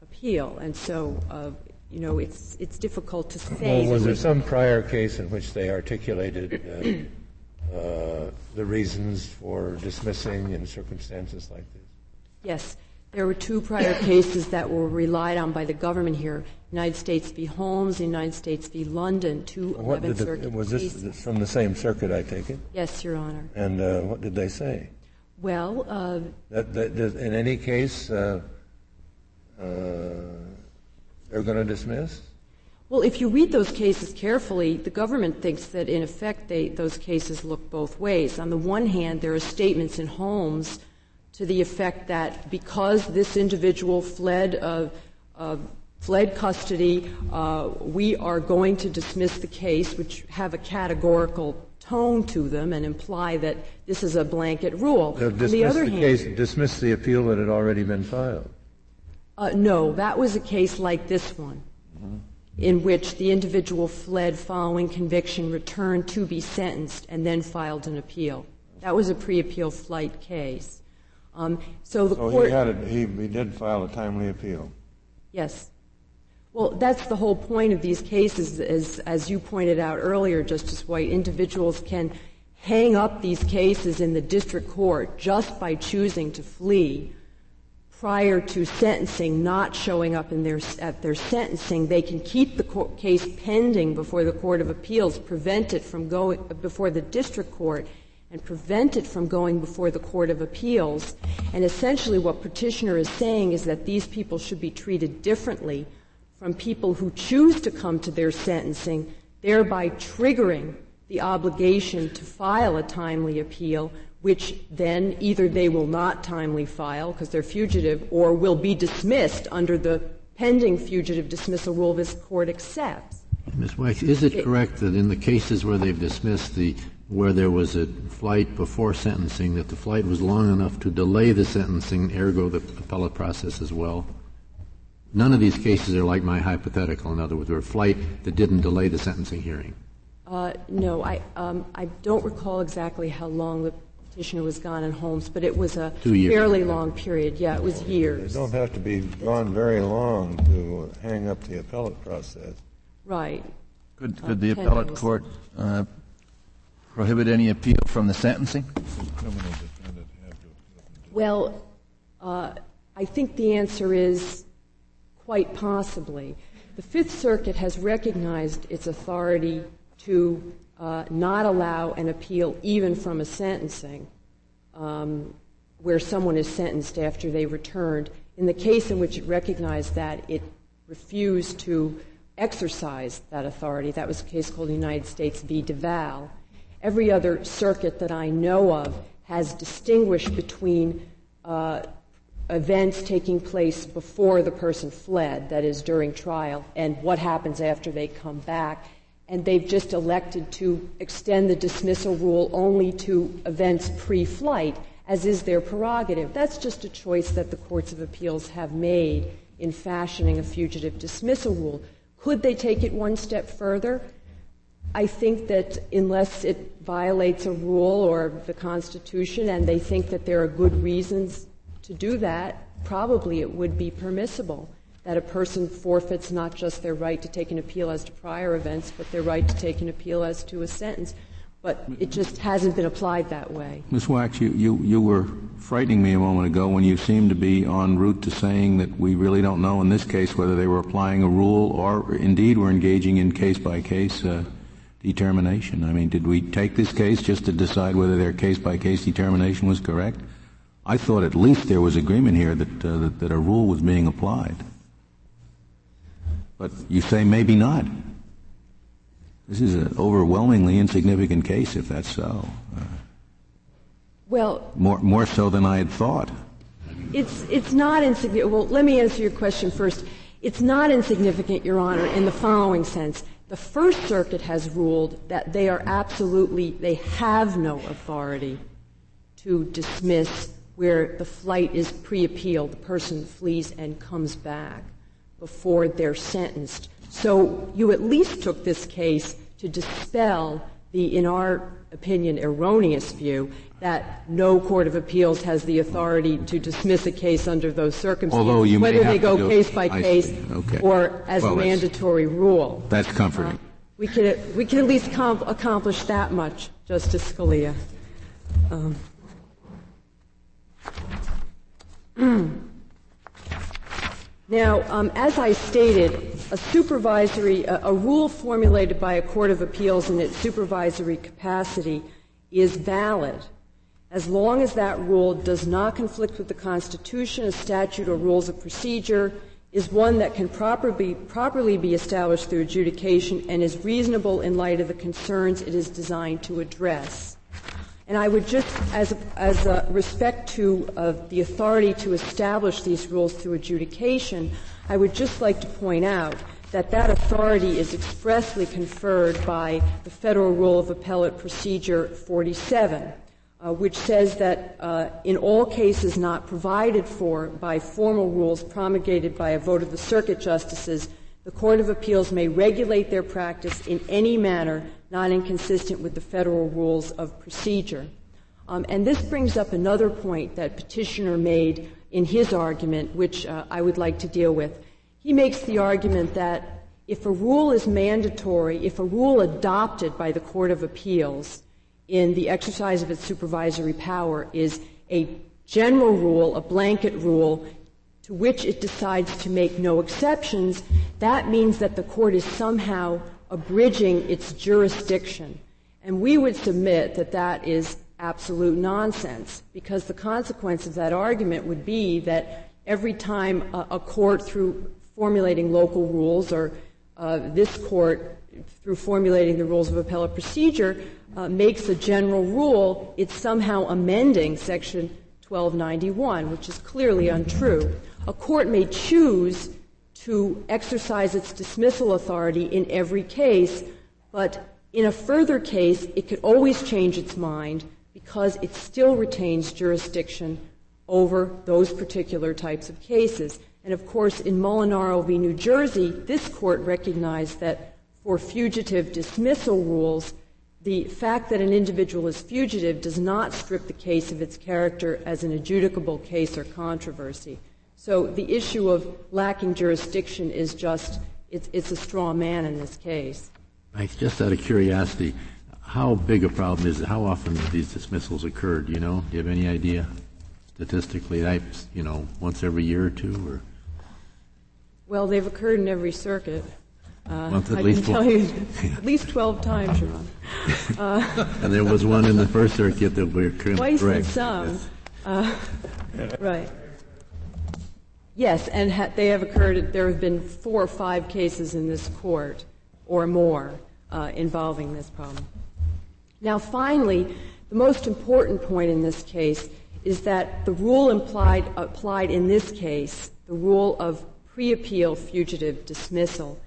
[0.00, 1.50] appeal, and so uh,
[1.90, 3.82] you know it's it's difficult to say.
[3.82, 7.06] Well, was there some prior case in which they articulated
[7.70, 11.82] uh, uh, the reasons for dismissing in circumstances like this?
[12.42, 12.78] Yes,
[13.16, 17.30] there were two prior cases that were relied on by the government here: United States
[17.30, 17.46] v.
[17.46, 18.84] Holmes, United States v.
[18.84, 21.24] London, two what 11th the, Circuit was this cases.
[21.24, 22.12] from the same circuit?
[22.12, 22.58] I take it.
[22.74, 23.48] Yes, Your Honor.
[23.54, 24.90] And uh, what did they say?
[25.40, 28.42] Well, uh, That, that, that in any case, uh,
[29.58, 29.64] uh,
[31.30, 32.20] they're going to dismiss.
[32.90, 36.98] Well, if you read those cases carefully, the government thinks that in effect they, those
[36.98, 38.38] cases look both ways.
[38.38, 40.80] On the one hand, there are statements in Holmes
[41.36, 44.56] to the effect that because this individual fled
[46.00, 47.10] fled custody.
[47.32, 52.72] Uh, we are going to dismiss the case, which have a categorical tone to them
[52.72, 53.56] and imply that
[53.86, 55.12] this is a blanket rule.
[55.12, 58.48] dismiss the other the hand, case, dismiss the appeal that had already been filed.
[59.38, 61.62] Uh, no, that was a case like this one,
[61.96, 62.18] mm-hmm.
[62.58, 67.98] in which the individual fled following conviction, returned to be sentenced, and then filed an
[67.98, 68.46] appeal.
[68.80, 70.82] That was a pre-appeal flight case.
[71.36, 72.46] Um, so the so court.
[72.46, 74.70] He, had a, he, he did file a timely appeal.
[75.32, 75.70] Yes.
[76.54, 80.88] Well, that's the whole point of these cases, as, as you pointed out earlier, Justice
[80.88, 81.10] White.
[81.10, 82.10] Individuals can
[82.62, 87.12] hang up these cases in the district court just by choosing to flee
[88.00, 91.86] prior to sentencing, not showing up in their, at their sentencing.
[91.86, 96.08] They can keep the court, case pending before the Court of Appeals, prevent it from
[96.08, 97.86] going before the district court,
[98.36, 101.16] and prevent it from going before the Court of Appeals.
[101.54, 105.86] And essentially, what petitioner is saying is that these people should be treated differently
[106.38, 109.10] from people who choose to come to their sentencing,
[109.40, 110.74] thereby triggering
[111.08, 117.12] the obligation to file a timely appeal, which then either they will not timely file
[117.12, 119.98] because they're fugitive or will be dismissed under the
[120.34, 123.22] pending fugitive dismissal rule this court accepts.
[123.54, 123.78] Ms.
[123.78, 126.76] Wax, is it correct that in the cases where they've dismissed the
[127.08, 131.32] where there was a flight before sentencing, that the flight was long enough to delay
[131.32, 134.06] the sentencing, ergo the appellate process as well?
[135.14, 137.12] None of these cases are like my hypothetical.
[137.12, 139.74] In other words, where a flight that didn't delay the sentencing hearing.
[140.26, 143.72] Uh, no, I, um, I don't recall exactly how long the
[144.10, 147.38] petitioner was gone in Holmes, but it was a fairly long period.
[147.38, 148.34] Yeah, it was years.
[148.34, 152.54] They don't have to be gone very long to hang up the appellate process.
[153.04, 153.44] Right.
[153.94, 154.98] Could, could uh, the appellate years.
[154.98, 155.24] court
[155.56, 155.84] uh,
[156.96, 158.64] prohibit any appeal from the sentencing?
[161.12, 161.62] Well,
[162.20, 162.54] uh,
[162.96, 164.46] I think the answer is
[165.26, 166.36] Quite possibly.
[166.76, 169.64] The Fifth Circuit has recognized its authority
[169.98, 174.06] to uh, not allow an appeal even from a sentencing
[174.72, 175.34] um,
[175.82, 178.08] where someone is sentenced after they returned.
[178.36, 180.42] In the case in which it recognized that, it
[180.86, 181.98] refused to
[182.38, 183.90] exercise that authority.
[183.90, 185.60] That was a case called United States v.
[185.60, 186.30] Duval.
[186.86, 191.04] Every other circuit that I know of has distinguished between
[191.44, 191.82] uh,
[192.48, 197.90] events taking place before the person fled, that is, during trial, and what happens after
[197.90, 198.86] they come back.
[199.28, 204.76] And they've just elected to extend the dismissal rule only to events pre flight,
[205.08, 206.32] as is their prerogative.
[206.32, 211.00] That's just a choice that the courts of appeals have made in fashioning a fugitive
[211.00, 211.82] dismissal rule.
[212.20, 214.02] Could they take it one step further?
[214.96, 220.24] I think that unless it violates a rule or the Constitution and they think that
[220.24, 221.46] there are good reasons
[221.82, 224.70] to do that, probably it would be permissible
[225.04, 228.56] that a person forfeits not just their right to take an appeal as to prior
[228.56, 231.14] events, but their right to take an appeal as to a sentence.
[231.60, 233.82] But it just hasn't been applied that way.
[233.90, 234.08] Ms.
[234.08, 235.26] Wax, you, you, you were
[235.58, 238.98] frightening me a moment ago when you seemed to be en route to saying that
[238.98, 242.56] we really don't know in this case whether they were applying a rule or indeed
[242.56, 244.42] were engaging in case by case uh,
[245.06, 245.84] determination.
[245.84, 249.04] I mean, did we take this case just to decide whether their case by case
[249.04, 250.18] determination was correct?
[250.84, 253.80] I thought at least there was agreement here that, uh, that, that a rule was
[253.80, 254.56] being applied.
[256.58, 257.84] But you say maybe not.
[259.46, 262.48] This is an overwhelmingly insignificant case, if that's so.
[262.76, 262.80] Uh,
[264.28, 266.30] well, more more so than I had thought.
[267.12, 268.50] It's it's not insignificant.
[268.50, 270.04] Well, let me answer your question first.
[270.42, 273.22] It's not insignificant, Your Honor, in the following sense.
[273.48, 278.58] The First Circuit has ruled that they are absolutely they have no authority
[279.36, 284.82] to dismiss where the flight is pre-appeal, the person flees and comes back
[285.38, 286.90] before they're sentenced.
[287.08, 293.52] So you at least took this case to dispel the, in our opinion, erroneous view
[293.80, 298.78] that no court of appeals has the authority to dismiss a case under those circumstances,
[298.78, 300.78] whether they go do, case by case okay.
[300.80, 302.82] or as well, a mandatory rule.
[302.88, 303.52] That's comforting.
[303.52, 303.58] Uh,
[303.98, 307.74] we can we can at least com- accomplish that much, Justice Scalia.
[308.70, 308.96] Um,
[314.48, 316.14] now, um, as I stated,
[316.50, 322.02] a supervisory, a, a, rule formulated by a court of appeals in its supervisory capacity
[322.50, 323.42] is valid
[324.10, 328.48] as long as that rule does not conflict with the Constitution, a statute, or rules
[328.48, 329.32] of procedure,
[329.72, 334.80] is one that can properly, properly be established through adjudication and is reasonable in light
[334.80, 337.36] of the concerns it is designed to address.
[338.08, 343.08] And I would just, as, as a respect to uh, the authority to establish these
[343.08, 344.52] rules through adjudication,
[344.88, 346.36] I would just like to point out
[346.70, 353.12] that that authority is expressly conferred by the Federal Rule of Appellate Procedure 47,
[353.66, 359.36] uh, which says that uh, in all cases not provided for by formal rules promulgated
[359.36, 361.08] by a vote of the circuit justices,
[361.44, 366.20] the Court of Appeals may regulate their practice in any manner not inconsistent with the
[366.20, 368.06] federal rules of procedure.
[368.68, 373.64] Um, and this brings up another point that petitioner made in his argument, which uh,
[373.68, 374.78] I would like to deal with.
[375.18, 380.30] He makes the argument that if a rule is mandatory, if a rule adopted by
[380.30, 381.62] the Court of Appeals
[382.08, 384.80] in the exercise of its supervisory power is
[385.10, 385.28] a
[385.66, 387.66] general rule, a blanket rule,
[388.22, 390.82] to which it decides to make no exceptions,
[391.18, 395.58] that means that the court is somehow abridging its jurisdiction.
[396.02, 401.66] And we would submit that that is absolute nonsense because the consequence of that argument
[401.66, 406.72] would be that every time a, a court, through formulating local rules, or
[407.16, 408.38] uh, this court,
[408.82, 411.02] through formulating the rules of appellate procedure,
[411.36, 415.08] uh, makes a general rule, it's somehow amending Section
[415.48, 417.94] 1291, which is clearly untrue.
[418.26, 419.70] A court may choose
[420.14, 423.84] to exercise its dismissal authority in every case,
[424.32, 427.84] but in a further case, it could always change its mind
[428.14, 430.58] because it still retains jurisdiction
[431.06, 433.60] over those particular types of cases.
[433.84, 435.38] And of course, in Molinaro v.
[435.38, 440.32] New Jersey, this court recognized that for fugitive dismissal rules,
[440.82, 445.20] the fact that an individual is fugitive does not strip the case of its character
[445.26, 447.58] as an adjudicable case or controversy.
[447.96, 451.18] So the issue of lacking jurisdiction is just,
[451.50, 453.50] it's, it's a straw man in this case.
[454.18, 455.34] Just out of curiosity,
[455.80, 457.08] how big a problem is it?
[457.08, 458.80] How often do these dismissals occur?
[458.80, 459.24] Do you know?
[459.30, 460.06] Do you have any idea
[460.74, 461.46] statistically?
[461.46, 461.60] I,
[461.94, 463.62] you know, once every year or two, or?
[465.06, 466.64] Well, they've occurred in every circuit.
[467.28, 468.48] Uh, well, I can tell you,
[468.96, 470.24] at least 12 times, Your Honor.
[470.98, 474.26] Uh, and there was one in the First Circuit that were Twice correct.
[474.26, 474.68] some.
[474.68, 474.88] Yes.
[475.24, 475.56] Uh,
[476.38, 476.68] right.
[478.36, 482.08] Yes, and ha- they have occurred, there have been four or five cases in this
[482.20, 482.64] court
[483.06, 483.74] or more
[484.12, 485.46] uh, involving this problem.
[486.40, 487.34] Now, finally,
[487.70, 489.68] the most important point in this case
[490.04, 495.84] is that the rule implied, applied in this case, the rule of pre appeal fugitive
[495.86, 496.60] dismissal,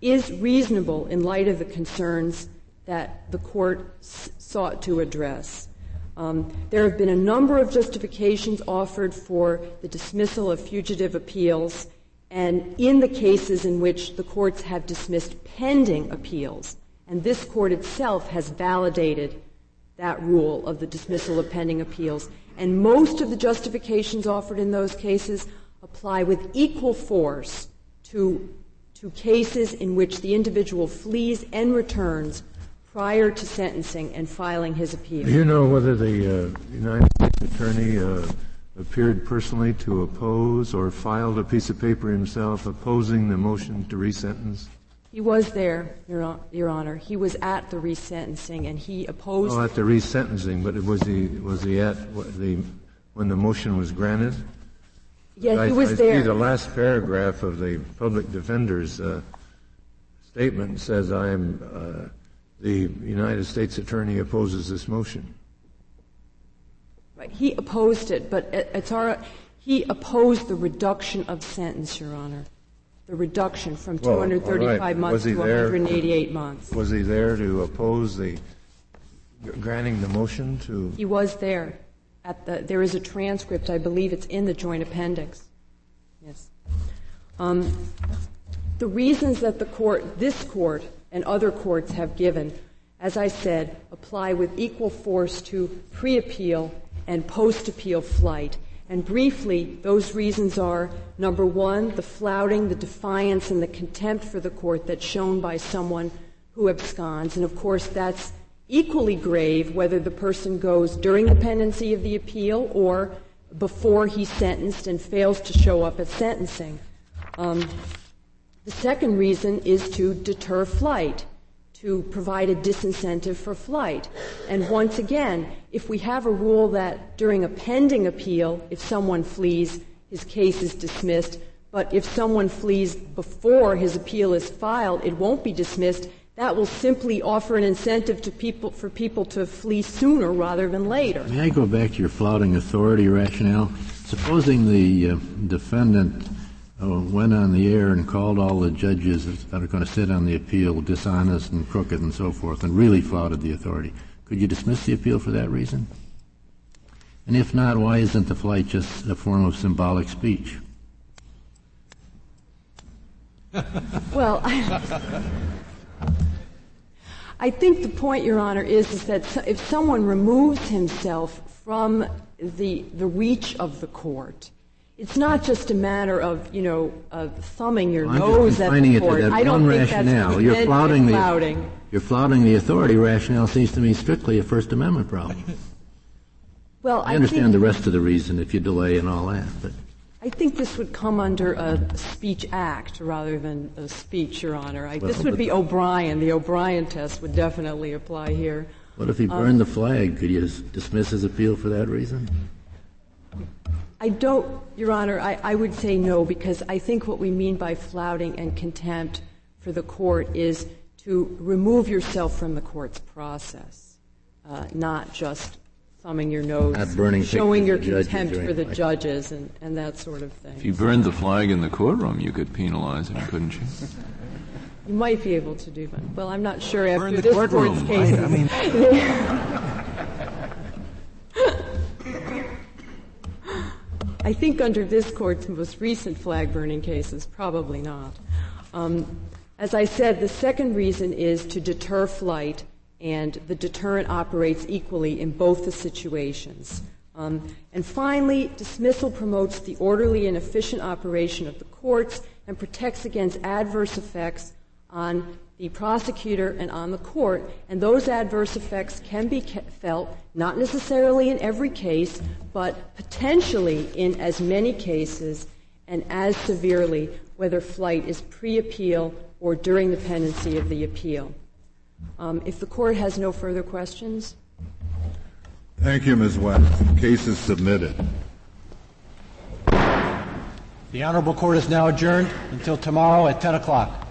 [0.00, 2.48] is reasonable in light of the concerns
[2.84, 5.68] that the court s- sought to address.
[6.16, 11.88] Um, there have been a number of justifications offered for the dismissal of fugitive appeals,
[12.30, 16.76] and in the cases in which the courts have dismissed pending appeals,
[17.06, 19.42] and this court itself has validated
[19.96, 22.28] that rule of the dismissal of pending appeals.
[22.58, 25.46] And most of the justifications offered in those cases
[25.82, 27.68] apply with equal force
[28.04, 28.54] to,
[29.00, 32.42] to cases in which the individual flees and returns
[32.92, 35.26] prior to sentencing and filing his appeal.
[35.26, 38.26] Do you know whether the uh, United States Attorney uh,
[38.80, 43.98] appeared personally to oppose or filed a piece of paper himself opposing the motion to
[43.98, 44.68] resentence?
[45.12, 46.96] He was there, Your, Your Honor.
[46.96, 49.52] He was at the resentencing, and he opposed.
[49.52, 51.96] Oh, at the resentencing, but was he was he at
[52.38, 52.62] the
[53.12, 54.34] when the motion was granted?
[55.36, 56.20] Yes, I, he was I there.
[56.20, 59.20] See the last paragraph of the public defender's uh,
[60.26, 62.08] statement says, "I am uh,
[62.60, 65.34] the United States Attorney opposes this motion."
[67.16, 67.30] Right.
[67.30, 69.18] He opposed it, but it's our,
[69.58, 72.44] he opposed the reduction of sentence, Your Honor
[73.06, 74.96] the reduction from well, 235 right.
[74.96, 76.70] months to there, 188 months.
[76.72, 78.38] Was he there to oppose the
[79.60, 80.92] granting the motion to?
[80.96, 81.78] He was there.
[82.44, 83.70] The, there is a transcript.
[83.70, 85.44] I believe it's in the joint appendix.
[86.24, 86.48] Yes.
[87.38, 87.76] Um,
[88.78, 92.52] the reasons that the court, this court, and other courts have given,
[93.00, 96.74] as I said, apply with equal force to pre-appeal
[97.06, 98.56] and post-appeal flight.
[98.88, 104.40] And briefly, those reasons are number one, the flouting, the defiance, and the contempt for
[104.40, 106.10] the court that's shown by someone
[106.52, 107.36] who absconds.
[107.36, 108.32] And of course, that's
[108.68, 113.12] equally grave whether the person goes during the pendency of the appeal or
[113.58, 116.78] before he's sentenced and fails to show up at sentencing.
[117.38, 117.68] Um,
[118.64, 121.24] the second reason is to deter flight
[121.74, 124.08] to provide a disincentive for flight.
[124.48, 129.22] And once again, if we have a rule that during a pending appeal, if someone
[129.22, 131.38] flees, his case is dismissed,
[131.70, 136.08] but if someone flees before his appeal is filed, it won't be dismissed.
[136.36, 140.86] That will simply offer an incentive to people, for people to flee sooner rather than
[140.86, 141.24] later.
[141.24, 143.72] May I go back to your flouting authority rationale?
[144.04, 145.16] Supposing the uh,
[145.46, 146.28] defendant
[146.82, 150.10] uh, went on the air and called all the judges that are going to sit
[150.10, 153.94] on the appeal dishonest and crooked and so forth and really flouted the authority,
[154.26, 155.86] could you dismiss the appeal for that reason?
[157.26, 160.58] And if not, why isn't the flight just a form of symbolic speech?
[164.12, 165.22] well, I,
[167.38, 172.06] I, think the point, Your Honor, is, is that if someone removes himself from
[172.38, 174.50] the, the reach of the court,
[174.98, 178.98] it's not just a matter of, you know, of thumbing your I'm nose at the
[178.98, 179.24] court.
[179.24, 180.30] I don't think rationale.
[180.30, 181.56] that's you're flouting the
[181.90, 185.44] you're flouting the authority rationale seems to me strictly a First Amendment problem.
[186.82, 189.46] well, I, I understand the rest of the reason if you delay and all that,
[189.62, 189.72] but
[190.22, 194.86] I think this would come under a speech act rather than a speech, Your Honor.
[194.86, 196.20] I, well, this would be O'Brien.
[196.20, 198.66] The O'Brien test would definitely apply here.
[198.96, 200.18] What if he burned um, the flag?
[200.18, 202.28] Could you dismiss his appeal for that reason?
[204.00, 207.56] I don't, Your Honor, I, I would say no because I think what we mean
[207.56, 209.22] by flouting and contempt
[209.60, 210.66] for the court is
[210.98, 213.96] to remove yourself from the court's process,
[214.48, 215.58] uh, not just
[216.06, 216.76] thumbing your nose,
[217.26, 220.54] showing your contempt for the judges and, and that sort of thing.
[220.56, 223.60] If you burned the flag in the courtroom, you could penalize him, couldn't you?
[224.86, 226.00] You might be able to do that.
[226.14, 227.88] Well, I'm not sure after this courtroom.
[227.88, 228.16] court's case.
[228.16, 228.48] I, I mean.
[234.24, 238.12] I think under this court's most recent flag burning cases, probably not.
[238.72, 239.18] Um,
[239.58, 242.62] as I said, the second reason is to deter flight
[243.00, 246.82] and the deterrent operates equally in both the situations.
[247.14, 253.04] Um, and finally, dismissal promotes the orderly and efficient operation of the courts and protects
[253.04, 254.52] against adverse effects
[254.90, 257.50] on the prosecutor and on the court.
[257.68, 262.20] And those adverse effects can be felt not necessarily in every case,
[262.52, 265.46] but potentially in as many cases
[265.88, 271.32] and as severely, whether flight is pre appeal or during the pendency of the appeal.
[272.18, 274.36] Um, if the court has no further questions.
[275.80, 276.38] Thank you, Ms.
[276.38, 276.98] West.
[276.98, 277.94] Case is submitted.
[280.92, 284.05] The Honorable Court is now adjourned until tomorrow at 10 o'clock.